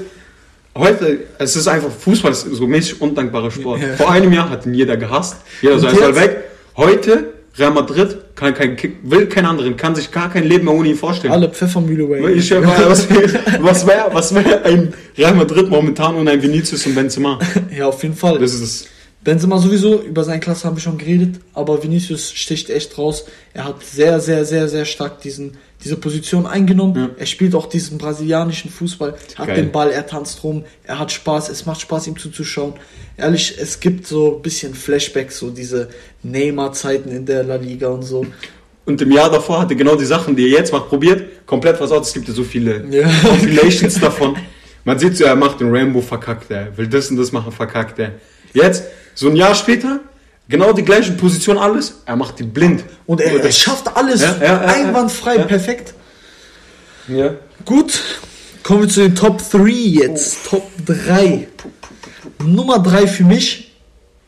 Heute, 0.76 1.20
es 1.38 1.54
ist 1.54 1.68
einfach, 1.68 1.90
Fußball 1.90 2.32
ist 2.32 2.42
so 2.42 2.66
mäßig 2.66 3.00
undankbarer 3.00 3.50
Sport. 3.50 3.80
Ja. 3.80 3.94
Vor 3.96 4.10
einem 4.10 4.32
Jahr 4.32 4.50
hat 4.50 4.66
ihn 4.66 4.74
jeder 4.74 4.96
gehasst. 4.96 5.36
Jeder 5.62 5.78
so, 5.78 5.86
er 5.86 5.94
soll 5.94 6.08
jetzt? 6.08 6.20
weg. 6.20 6.44
Heute, 6.76 7.33
Real 7.56 7.70
Madrid, 7.70 8.34
kann 8.34 8.52
kein, 8.52 8.76
will 9.02 9.26
keinen 9.26 9.46
anderen, 9.46 9.76
kann 9.76 9.94
sich 9.94 10.10
gar 10.10 10.28
kein 10.30 10.44
Leben 10.44 10.64
mehr 10.64 10.74
ohne 10.74 10.88
ihn 10.88 10.96
vorstellen. 10.96 11.32
Alle 11.32 11.48
Pfeffermühle 11.48 12.08
way. 12.08 12.32
Ich 12.32 12.50
was 12.50 13.08
was 13.60 13.86
wäre 13.86 14.10
was 14.12 14.34
wär 14.34 14.64
ein 14.64 14.92
Real 15.16 15.34
Madrid 15.34 15.68
momentan 15.68 16.16
ohne 16.16 16.32
ein 16.32 16.42
Vinicius 16.42 16.86
und 16.86 16.94
Benzema? 16.94 17.38
Ja, 17.76 17.86
auf 17.86 18.02
jeden 18.02 18.16
Fall. 18.16 18.38
Das 18.38 18.54
ist 18.54 18.60
es. 18.60 18.88
Benzema 19.22 19.58
sowieso, 19.58 20.02
über 20.02 20.22
seine 20.22 20.40
Klasse 20.40 20.66
haben 20.66 20.76
wir 20.76 20.82
schon 20.82 20.98
geredet, 20.98 21.40
aber 21.54 21.82
Vinicius 21.82 22.32
sticht 22.32 22.68
echt 22.68 22.98
raus. 22.98 23.24
Er 23.54 23.64
hat 23.64 23.82
sehr, 23.82 24.20
sehr, 24.20 24.44
sehr, 24.44 24.68
sehr 24.68 24.84
stark 24.84 25.22
diesen, 25.22 25.56
diese 25.84 25.96
Position 25.96 26.46
eingenommen. 26.46 26.96
Ja. 26.96 27.10
Er 27.18 27.26
spielt 27.26 27.54
auch 27.54 27.66
diesen 27.66 27.98
brasilianischen 27.98 28.70
Fußball, 28.70 29.14
hat 29.36 29.46
Geil. 29.46 29.56
den 29.56 29.70
Ball, 29.72 29.90
er 29.90 30.06
tanzt 30.06 30.42
rum, 30.42 30.64
er 30.84 30.98
hat 30.98 31.12
Spaß, 31.12 31.50
es 31.50 31.66
macht 31.66 31.80
Spaß, 31.82 32.06
ihm 32.06 32.18
zuzuschauen. 32.18 32.72
Ehrlich, 33.16 33.56
es 33.60 33.78
gibt 33.80 34.06
so 34.06 34.36
ein 34.36 34.42
bisschen 34.42 34.74
Flashbacks, 34.74 35.38
so 35.38 35.50
diese 35.50 35.90
Neymar-Zeiten 36.22 37.10
in 37.10 37.26
der 37.26 37.44
La 37.44 37.56
Liga 37.56 37.88
und 37.88 38.02
so. 38.02 38.26
Und 38.86 39.00
im 39.00 39.12
Jahr 39.12 39.30
davor 39.30 39.60
hat 39.60 39.70
er 39.70 39.76
genau 39.76 39.94
die 39.96 40.04
Sachen, 40.04 40.34
die 40.36 40.44
er 40.44 40.58
jetzt 40.58 40.72
macht, 40.72 40.88
probiert. 40.88 41.46
Komplett 41.46 41.80
was 41.80 41.90
aus. 41.90 42.08
Es 42.08 42.14
gibt 42.14 42.28
ja 42.28 42.34
so 42.34 42.44
viele 42.44 42.84
Ja. 42.90 43.08
Compilations 43.22 44.00
davon. 44.00 44.36
Man 44.84 44.98
sieht 44.98 45.16
so, 45.16 45.24
er 45.24 45.36
macht 45.36 45.60
den 45.60 45.70
Rainbow 45.70 46.02
verkackt, 46.02 46.50
er 46.50 46.76
will 46.76 46.86
das 46.86 47.10
und 47.10 47.16
das 47.16 47.32
machen, 47.32 47.52
verkackt 47.52 47.98
er. 47.98 48.12
Jetzt, 48.52 48.84
so 49.14 49.28
ein 49.28 49.36
Jahr 49.36 49.54
später, 49.54 50.00
genau 50.48 50.72
die 50.72 50.82
gleiche 50.84 51.12
Position, 51.12 51.58
alles, 51.58 52.02
er 52.06 52.16
macht 52.16 52.38
die 52.38 52.44
blind. 52.44 52.84
Und 53.06 53.20
er, 53.20 53.42
er 53.42 53.52
schafft 53.52 53.96
alles 53.96 54.20
Ja, 54.20 54.36
ja, 54.42 54.60
einwandfrei, 54.60 55.38
perfekt. 55.38 55.94
Ja. 57.08 57.34
Gut, 57.64 58.00
kommen 58.62 58.82
wir 58.82 58.88
zu 58.88 59.00
den 59.00 59.14
Top 59.14 59.42
3 59.50 59.68
jetzt. 59.68 60.46
Top 60.48 60.68
3. 60.86 61.48
Nummer 62.44 62.78
3 62.78 63.06
für 63.06 63.24
mich, 63.24 63.72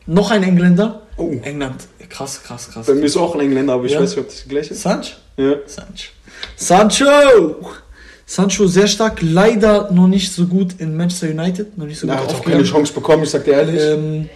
noch 0.05 0.31
ein 0.31 0.43
Engländer. 0.43 1.01
Oh. 1.17 1.31
England, 1.43 1.83
krass, 2.09 2.41
krass, 2.43 2.69
krass. 2.71 2.85
Bei 2.85 2.93
mir 2.93 3.05
ist 3.05 3.17
auch 3.17 3.33
ein 3.35 3.41
Engländer, 3.41 3.73
aber 3.73 3.85
ich 3.85 3.93
Ja. 3.93 4.01
weiß 4.01 4.11
nicht, 4.11 4.19
ob 4.19 4.27
das 4.27 4.43
die 4.43 4.49
gleiche 4.49 4.73
ist. 4.73 4.81
Sancho? 4.83 5.13
Ja. 5.37 5.53
Sancho. 5.65 6.09
Sancho! 6.55 7.71
Sancho 8.29 8.67
sehr 8.67 8.87
stark, 8.87 9.19
leider 9.21 9.89
noch 9.91 10.07
nicht 10.07 10.31
so 10.33 10.45
gut 10.45 10.75
in 10.79 10.95
Manchester 10.97 11.27
United, 11.29 11.77
noch 11.77 11.85
nicht 11.85 11.99
so 11.99 12.07
Er 12.07 12.17
gut 12.17 12.27
hat 12.27 12.35
auch 12.35 12.43
keine. 12.43 12.63
Chance 12.63 12.93
bekommen, 12.93 13.23
ich 13.23 13.29
sag 13.29 13.45
dir 13.45 13.53
ehrlich. 13.53 13.81
Ähm, 13.81 14.29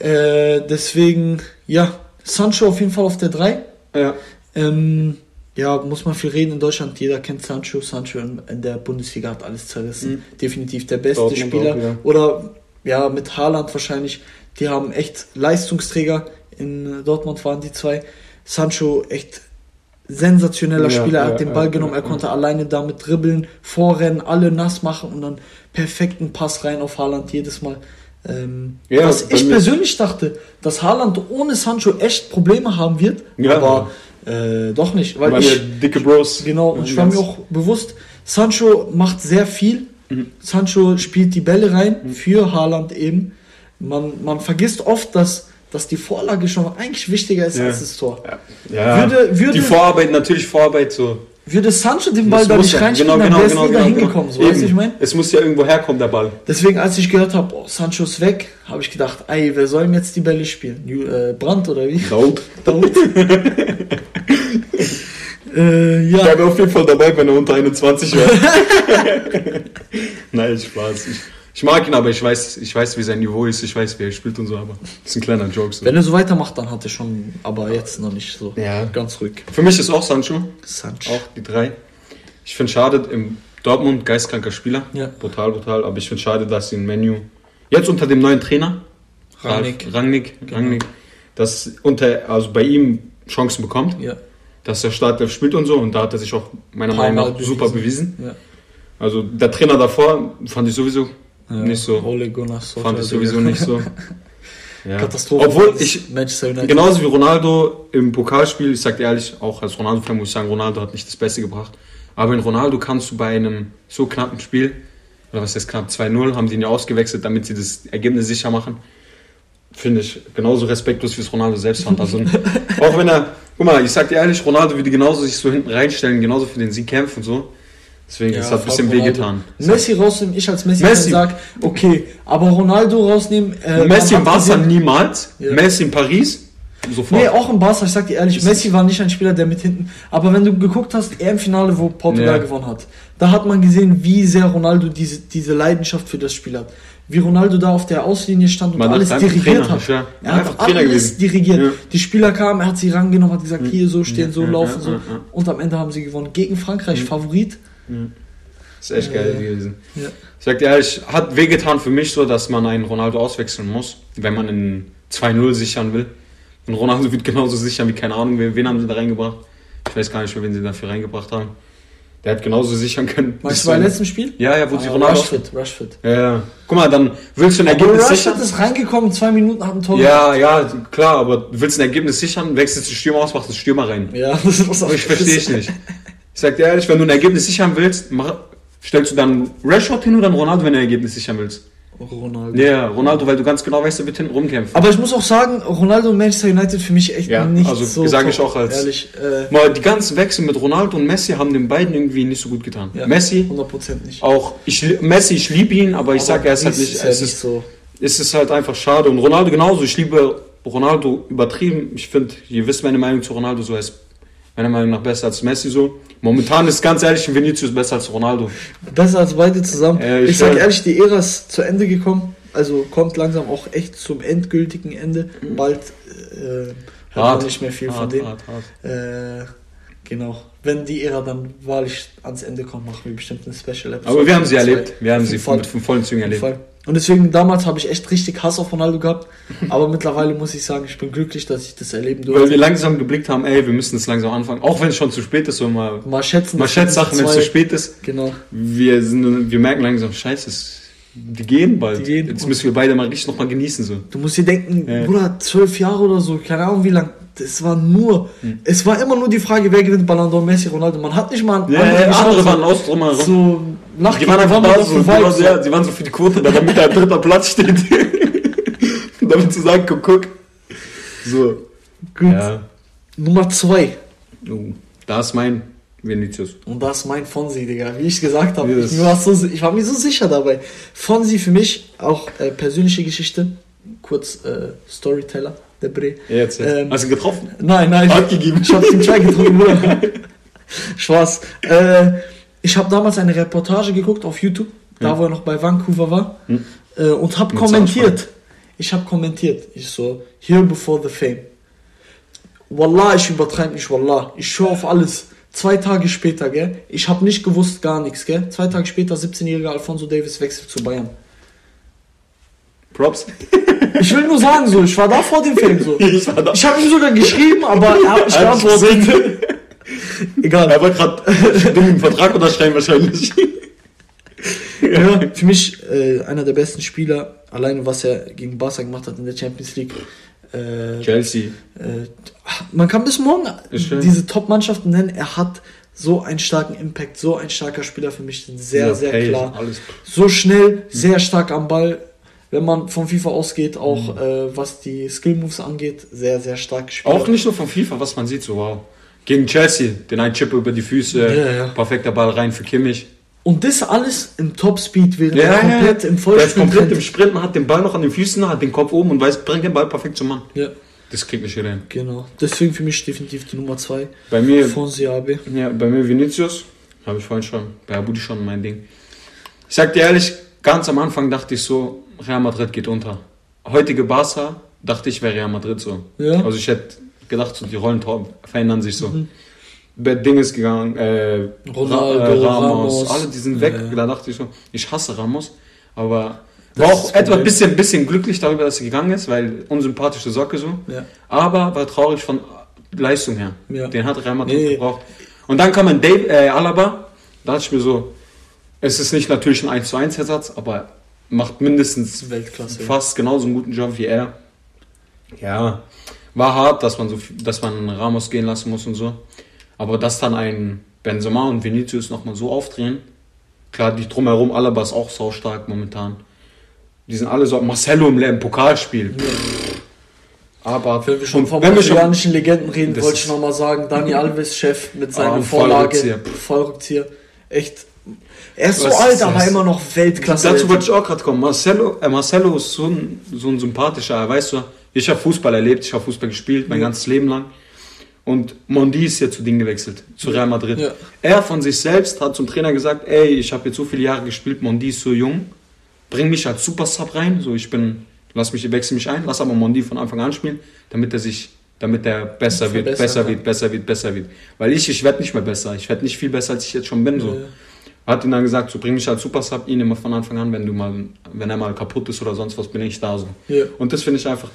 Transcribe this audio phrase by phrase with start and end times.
[0.00, 1.92] äh, deswegen, ja,
[2.24, 3.62] Sancho auf jeden Fall auf der 3.
[3.94, 4.14] ja.
[4.54, 5.16] Ähm,
[5.56, 6.98] ja, muss man viel reden in Deutschland.
[7.00, 7.80] Jeder kennt Sancho.
[7.80, 10.24] Sancho in, der Bundesliga hat alles zerrissen.
[10.40, 11.28] Definitiv der beste Mhm.
[11.28, 11.72] Dortmund Spieler.
[11.74, 11.96] auch, ja.
[12.02, 12.50] Oder
[12.84, 14.22] ja, mit Haaland wahrscheinlich.
[14.58, 16.26] Die haben echt Leistungsträger.
[16.56, 18.02] In Dortmund waren die zwei.
[18.44, 19.40] Sancho echt
[20.08, 21.18] sensationeller Ja, Spieler.
[21.20, 21.94] Er ja, hat den ja, Ball ja, genommen.
[21.94, 25.38] Er konnte alleine damit dribbeln, vorrennen, alle nass machen und dann
[25.72, 27.76] perfekten Pass rein auf Haaland jedes Mal.
[28.28, 33.56] Ähm, Ja, was ich persönlich dachte, dass Haaland ohne Sancho echt Probleme haben wird, Ja.
[33.56, 33.90] aber
[34.26, 36.44] äh, doch nicht, weil Weil ich dicke Bros.
[36.44, 39.84] genau und ich war mir auch bewusst, Sancho macht sehr viel.
[40.10, 40.26] Mhm.
[40.40, 43.32] Sancho spielt die Bälle rein für Haaland eben.
[43.78, 47.64] Man, man vergisst oft, dass, dass die Vorlage schon eigentlich wichtiger ist Ja.
[47.66, 48.22] als das Tor.
[48.70, 49.08] Ja.
[49.10, 51.18] Würde- würde- die Vorarbeit, natürlich Vorarbeit so.
[51.52, 54.30] Würde Sancho den Ball Das da nicht ja- reinspielen, dann wäre es nie da hingekommen.
[54.30, 54.92] So, weißt du, ich meine?
[55.00, 56.30] Es muss ja irgendwo herkommen, der Ball.
[56.46, 59.84] Deswegen, als ich gehört habe, oh, Sancho ist weg, habe ich gedacht, ey, wer soll
[59.86, 60.84] ihm jetzt die Bälle spielen?
[60.88, 62.00] Äh, Brandt oder wie?
[62.08, 62.40] Nope.
[62.64, 62.90] Daud.
[65.56, 68.30] äh, Ich ja, wäre auf jeden Fall dabei, wenn er unter 21 wäre.
[70.32, 71.06] Nein, Spaß.
[71.08, 71.16] Ich,
[71.60, 73.62] ich mag ihn, aber ich weiß, ich weiß, wie sein Niveau ist.
[73.62, 75.74] Ich weiß, wie er spielt und so, aber das ist ein kleiner Joke.
[75.74, 75.84] So.
[75.84, 78.54] wenn er so weitermacht, dann hat er schon, aber jetzt noch nicht so.
[78.56, 78.86] Ja.
[78.86, 79.44] Ganz ruhig.
[79.52, 81.12] Für mich ist auch Sancho, Sancho.
[81.12, 81.72] auch die drei.
[82.46, 84.84] Ich finde schade, im Dortmund geistkranker Spieler.
[84.94, 85.10] Ja.
[85.20, 85.84] Brutal, brutal.
[85.84, 87.16] Aber ich finde schade, dass ihn Menu
[87.68, 88.80] jetzt unter dem neuen Trainer
[89.42, 89.84] Rangnick.
[89.84, 90.54] Ralf Rangnick, Genau.
[90.56, 90.84] Rangnick
[91.34, 94.16] dass unter, also bei ihm Chancen bekommt, Ja.
[94.64, 95.74] dass er Startelf spielt und so.
[95.78, 98.16] Und da hat er sich auch meiner Meinung nach super bewiesen.
[98.18, 98.34] Ja.
[98.98, 101.10] Also der Trainer davor fand ich sowieso
[101.50, 101.56] Ja.
[101.56, 102.00] nicht so.
[102.02, 103.80] Ole Gunnar Solskjaer, Fand ich sowieso nicht so.
[104.84, 104.96] Ja.
[104.96, 105.46] Katastrophe.
[105.46, 106.68] Obwohl ich, Manchester United.
[106.68, 110.48] genauso wie Ronaldo im Pokalspiel, ich sag dir ehrlich, auch als Ronaldo-Fan muss ich sagen,
[110.48, 111.72] Ronaldo hat nicht das Beste gebracht.
[112.16, 114.74] Aber in Ronaldo kannst du bei einem so knappen Spiel,
[115.32, 118.50] oder was heißt knapp, 2-0, haben die ihn ja ausgewechselt, damit sie das Ergebnis sicher
[118.50, 118.78] machen.
[119.72, 122.00] finde ich genauso respektlos, wie es Ronaldo selbst fand.
[122.00, 122.18] Also,
[122.80, 125.70] auch wenn er, guck mal, ich sag dir ehrlich, Ronaldo würde genauso sich so hinten
[125.70, 127.52] reinstellen, genauso für den Sieg kämpfen und so.
[128.10, 129.44] Deswegen, Ja, es hat ein bisschen wehgetan.
[129.58, 131.10] Messi rausnehmen, ich als Messi, Messi.
[131.10, 133.54] sag, okay, aber Ronaldo rausnehmen.
[133.64, 135.52] Äh, Messi im Barca niemals, Ja.
[135.52, 136.46] Messi in Paris,
[136.94, 137.20] sofort.
[137.20, 139.46] Nee, auch im Barca, ich sag dir ehrlich, Ist Messi war nicht ein Spieler, der
[139.46, 139.88] mit hinten.
[140.10, 142.38] Aber wenn du geguckt hast, EM-Finale, wo Portugal Ja.
[142.38, 142.84] gewonnen hat,
[143.18, 146.66] da hat man gesehen, wie sehr Ronaldo diese, diese Leidenschaft für das Spiel hat.
[147.06, 149.88] Wie Ronaldo da auf der Auslinie stand und Man alles dirigiert Trainer, hat.
[149.88, 150.06] ja.
[150.22, 151.18] Er hat alles gewesen.
[151.18, 151.58] dirigiert.
[151.60, 151.70] Ja.
[151.92, 155.00] Die Spieler kamen, er hat sie rangenommen, hat gesagt, hier so stehen, so laufen, so.
[155.32, 156.30] Und am Ende haben sie gewonnen.
[156.32, 157.56] Gegen Frankreich, Favorit.
[158.80, 159.40] Ist echt geil Ja.
[159.40, 159.74] gewesen.
[159.94, 160.08] Ja.
[160.38, 163.96] Ich sag dir ehrlich, hat wehgetan für mich so, dass man einen Ronaldo auswechseln muss,
[164.16, 166.06] wenn man einen 2-0 sichern will.
[166.66, 169.38] Und Ronaldo wird genauso sichern wie keine Ahnung, wen, wen haben sie da reingebracht?
[169.88, 171.50] Ich weiß gar nicht mehr, wen sie dafür reingebracht haben.
[172.22, 173.38] Der hat genauso sichern können.
[173.42, 174.34] Meinst du beim letzten Spiel?
[174.36, 175.18] Ja, ja, wo sie Ah, Ronaldo.
[175.20, 175.98] Rashford, Rashford.
[176.02, 176.42] Ja, ja.
[176.66, 178.40] Guck mal, dann willst du ein Aber Ergebnis Rashford sichern.
[178.42, 182.20] ist reingekommen, zwei Minuten hat ein Tor Ja, ja, klar, aber du willst ein Ergebnis
[182.20, 184.10] sichern, wechselst du Stürmer aus, machst du Stürmer rein.
[184.12, 185.72] Ja, das ist Aber ich verstehe ich nicht.
[186.34, 188.34] Ich sag dir ehrlich, wenn du ein Ergebnis sichern willst, mach,
[188.82, 191.64] stellst du dann Rashford hin oder dann Ronaldo, wenn du ein Ergebnis sichern willst?
[192.00, 192.58] Ronaldo.
[192.58, 194.74] Ja, Ronaldo, weil du ganz genau weißt, er wird hinten rumkämpfen.
[194.74, 197.84] Aber ich muss auch sagen, Ronaldo und Manchester United für mich echt Ja, nicht also
[197.84, 198.06] so.
[198.06, 201.32] sag top, ich auch als- Ehrlich, äh, Mal die ganzen Wechsel mit Ronaldo und Messi
[201.34, 202.90] haben den beiden irgendwie nicht so gut getan.
[202.94, 204.22] ja, Messi 100% nicht.
[204.22, 207.02] auch, ich, Messi, ich liebe ihn, aber ich Aber sag, er ist halt nicht, ist
[207.02, 207.62] ja es nicht ist, so.
[208.00, 209.10] es ist halt einfach schade.
[209.10, 211.90] Und Ronaldo genauso, ich liebe Ronaldo übertrieben.
[211.96, 213.92] Ich finde, ihr wisst meine Meinung zu Ronaldo, so er ist
[214.60, 216.00] meiner Meinung nach besser als Messi so.
[216.20, 218.50] Momentan ist ganz ehrlich Vinicius besser als Ronaldo.
[218.94, 220.00] Besser als beide zusammen.
[220.02, 222.34] Ja, ich ich sag ehrlich, die Ära ist zu Ende gekommen.
[222.52, 225.30] Also kommt langsam auch echt zum endgültigen Ende.
[225.56, 226.74] Bald äh,
[227.10, 228.26] hört man nicht mehr viel von Hart, denen.
[228.26, 228.84] hart, hart.
[228.84, 229.46] Äh,
[230.04, 230.42] genau.
[230.62, 234.08] Wenn die Ära dann wahrlich ans Ende kommt, machen wir bestimmt eine Special Episode.
[234.08, 234.92] Aber wir haben sie erlebt.
[235.00, 235.56] Wir haben sie jeden Fall.
[235.58, 236.40] mit von vollen Zügen erlebt.
[236.40, 236.58] Fall.
[236.86, 239.26] Und deswegen, damals habe ich echt richtig Hass auf Ronaldo gehabt.
[239.68, 242.42] Aber mittlerweile muss ich sagen, ich bin glücklich, dass ich das erleben durfte.
[242.42, 244.62] Weil wir langsam geblickt haben, ey, wir müssen es langsam anfangen.
[244.62, 246.58] Auch wenn es schon zu spät ist, so mal, mal schätzen.
[246.58, 248.02] mal schätzt Sachen, wenn es zu spät ist.
[248.02, 248.32] Genau.
[248.50, 250.50] Wir, sind, wir merken langsam, scheiße,
[251.14, 251.98] die gehen bald.
[252.00, 252.28] Die gehen.
[252.28, 253.84] Jetzt müssen wir beide mal richtig nochmal genießen.
[253.84, 253.96] So.
[254.10, 255.04] Du musst dir denken, Ja.
[255.04, 257.10] Bruder, zwölf Jahre oder so, keine Ahnung wie lang.
[257.36, 258.58] Das war nur, Hm.
[258.64, 260.98] es war immer nur die Frage, wer gewinnt Ballon d'Or, Messi, Ronaldo.
[260.98, 263.16] Man hat nicht mal Ja, andere ja, andere waren aus drumherum.
[263.24, 263.60] So,
[263.96, 266.10] nach Die waren einfach da, so, die, waren, so, ja, die waren so für die
[266.10, 267.74] Quote da, damit der dritter Platz steht.
[269.20, 270.28] damit zu sagen, guck, guck.
[271.24, 271.66] So.
[272.18, 272.32] Gut.
[272.32, 272.62] Ja.
[273.16, 273.96] Nummer zwei.
[274.50, 274.72] Oh,
[275.06, 275.62] da ist mein
[276.02, 276.56] Vinicius.
[276.64, 277.92] Und das ist mein Fonsi, Digga.
[277.98, 278.92] Wie ich gesagt habe, Yes.
[278.92, 280.60] ich, war so, ich war mir so sicher dabei.
[280.94, 283.48] Fonsi für mich, auch äh, persönliche Geschichte.
[284.02, 286.14] Kurz äh, Storyteller, der Bre.
[286.28, 286.60] Ja, jetzt.
[286.60, 287.48] Ähm, Hast du ihn getroffen?
[287.60, 288.12] Nein, nein.
[288.12, 288.60] Hat gegeben.
[288.62, 290.00] Ich hab's ihm getrunken, Bruder.
[290.96, 291.40] Spaß.
[291.62, 292.12] Äh,
[292.62, 295.18] ich habe damals eine Reportage geguckt auf YouTube, da Hm.
[295.18, 296.64] wo er noch bei Vancouver war, Hm.
[296.96, 298.28] äh, und habe kommentiert.
[298.78, 299.64] Ich habe kommentiert.
[299.74, 301.38] Ich so, here before the fame.
[302.70, 304.32] Wallah, ich übertreibe nicht, Wallah.
[304.36, 305.26] Ich schwör auf alles.
[305.52, 306.78] Zwei Tage später, gell?
[306.88, 308.48] Ich habe nicht gewusst, gar nichts, gell?
[308.50, 311.10] Zwei Tage später, 17-jähriger Alfonso Davis wechselt zu Bayern.
[313.00, 313.26] Props.
[313.98, 315.98] Ich will nur sagen, so, ich war da vor dem Film, so.
[316.00, 316.52] Ich war da.
[316.52, 319.38] Ich habe ihm sogar geschrieben, aber er hat nicht geantwortet.
[320.42, 320.70] Egal.
[320.70, 323.32] Er wollte gerade den Vertrag unterschreiben wahrscheinlich.
[324.82, 329.18] Ja, für mich äh, einer der besten Spieler, alleine was er gegen Barca gemacht hat
[329.18, 329.92] in der Champions League.
[330.52, 331.50] Äh, Chelsea.
[331.78, 332.06] äh,
[332.72, 334.00] man kann bis morgen schön.
[334.00, 335.10] diese Top-Mannschaften nennen.
[335.10, 335.60] Er hat
[335.92, 339.60] so einen starken Impact, so ein starker Spieler für mich, sehr, Dieser sehr Pace, klar.
[340.02, 341.98] So schnell, sehr stark am Ball.
[342.50, 347.14] Wenn man von FIFA ausgeht, auch äh, was die Skill-Moves angeht, sehr, sehr stark gespielt.
[347.14, 348.78] Auch nicht nur von FIFA, was man sieht, so wow.
[349.24, 351.66] Gegen Chelsea, den einen Chip über die Füße, Ja, ja.
[351.68, 353.06] perfekter Ball rein für Kimmich.
[353.42, 357.02] Und das alles im Top-Speed, während er komplett im Der ist Vollsprint komplett im rennt.
[357.04, 359.44] Sprint, man hat den Ball noch an den Füßen, hat den Kopf oben und weiß,
[359.44, 360.42] bringt den Ball perfekt zum Mann.
[360.54, 360.68] Ja,
[361.10, 361.82] Das kriegt nicht jeder hin.
[361.88, 362.26] genau.
[362.40, 365.38] Deswegen für mich definitiv die Nummer 2 Bei mir, von Siabe.
[365.54, 366.64] ja, bei mir Vinicius,
[367.06, 368.84] habe ich vorhin schon, bei Abudi schon mein Ding.
[369.68, 370.32] Ich sag dir ehrlich,
[370.62, 373.18] ganz am Anfang dachte ich so, Real Madrid geht unter.
[373.66, 376.04] Heutige Barca dachte ich, wäre Real Madrid so.
[376.18, 376.42] Ja.
[376.44, 376.96] Also ich hätte
[377.28, 378.00] gedacht, so die Rollen
[378.44, 379.12] verändern sich so.
[379.96, 383.10] Der Ding ist gegangen, äh, Ronaldo, äh, Ramos, Ramos.
[383.10, 383.74] alle die sind weg.
[383.74, 383.94] Ja.
[383.94, 385.52] Da dachte ich so, ich hasse Ramos,
[385.94, 386.40] aber
[386.74, 390.30] Das war auch etwa ein bisschen, bisschen glücklich darüber, dass er gegangen ist, weil unsympathische
[390.30, 390.78] Socke so.
[390.86, 391.04] Ja.
[391.28, 392.40] Aber war traurig von
[392.96, 393.52] Leistung her.
[393.68, 393.88] Ja.
[393.88, 394.74] Den hat Real Madrid Nee.
[394.74, 395.02] gebraucht.
[395.46, 397.06] Und dann kam ein Dave, äh, Alaba,
[397.44, 398.12] da dachte ich mir so,
[398.80, 400.88] es ist nicht natürlich ein 1 zu 1 Ersatz, aber
[401.30, 402.80] macht mindestens Weltklasse.
[402.82, 404.34] fast genauso einen guten Job wie er.
[405.40, 405.82] Ja,
[406.34, 409.14] war hart, dass man so, dass man Ramos gehen lassen muss und so.
[409.78, 412.98] Aber dass dann ein Benzema und Vinicius nochmal so aufdrehen,
[413.72, 416.16] klar, die drumherum, Alaba ist auch saustark momentan.
[417.06, 419.14] Die sind alle so, Marcelo im, Pokalspiel.
[420.62, 424.94] Aber Wenn wir schon von brasilianischen Legenden reden, wollte ich nochmal sagen, Dani Alves, Chef
[424.94, 426.20] mit Ah, seiner ein Vorlage, Vollrückzieher.
[426.46, 427.06] Vollrückzieher.
[427.48, 427.86] Echt.
[428.56, 429.48] Er ist so Was alt, ist aber das?
[429.48, 430.48] immer noch Weltklasse.
[430.52, 431.40] dazu wollte ich auch gerade kommen.
[431.40, 435.84] Marcelo, äh, Marcelo ist so ein, so ein sympathischer, weißt du, ich habe Fußball erlebt,
[435.84, 436.86] ich habe Fußball gespielt, mein Ja.
[436.86, 437.46] ganzes Leben lang.
[438.24, 440.78] Und Mondi ist ja zu Ding gewechselt, zu Real Madrid.
[440.78, 440.92] Ja.
[441.22, 444.24] Er von sich selbst hat zum Trainer gesagt, ey, ich habe jetzt so viele Jahre
[444.24, 445.46] gespielt, Mondi ist so jung,
[446.10, 449.54] bring mich als Supersub rein, so ich bin, lass mich, wechsel mich ein, lass aber
[449.54, 450.60] Mondi von Anfang an spielen,
[450.90, 453.30] damit er sich, damit er besser wird, besser kann.
[453.30, 454.26] wird, besser wird, besser wird.
[454.58, 456.86] Weil ich, ich werde nicht mehr besser, ich werde nicht viel besser, als ich jetzt
[456.88, 457.34] schon bin, so.
[457.34, 457.40] Ja.
[458.06, 460.66] Hat ihn dann gesagt, so bring mich als Supersub ihn immer von Anfang an, wenn
[460.66, 460.92] du mal,
[461.32, 463.28] wenn er mal kaputt ist oder sonst was, bin ich da so.
[463.48, 463.64] Ja.
[463.78, 464.48] Und das finde ich einfach,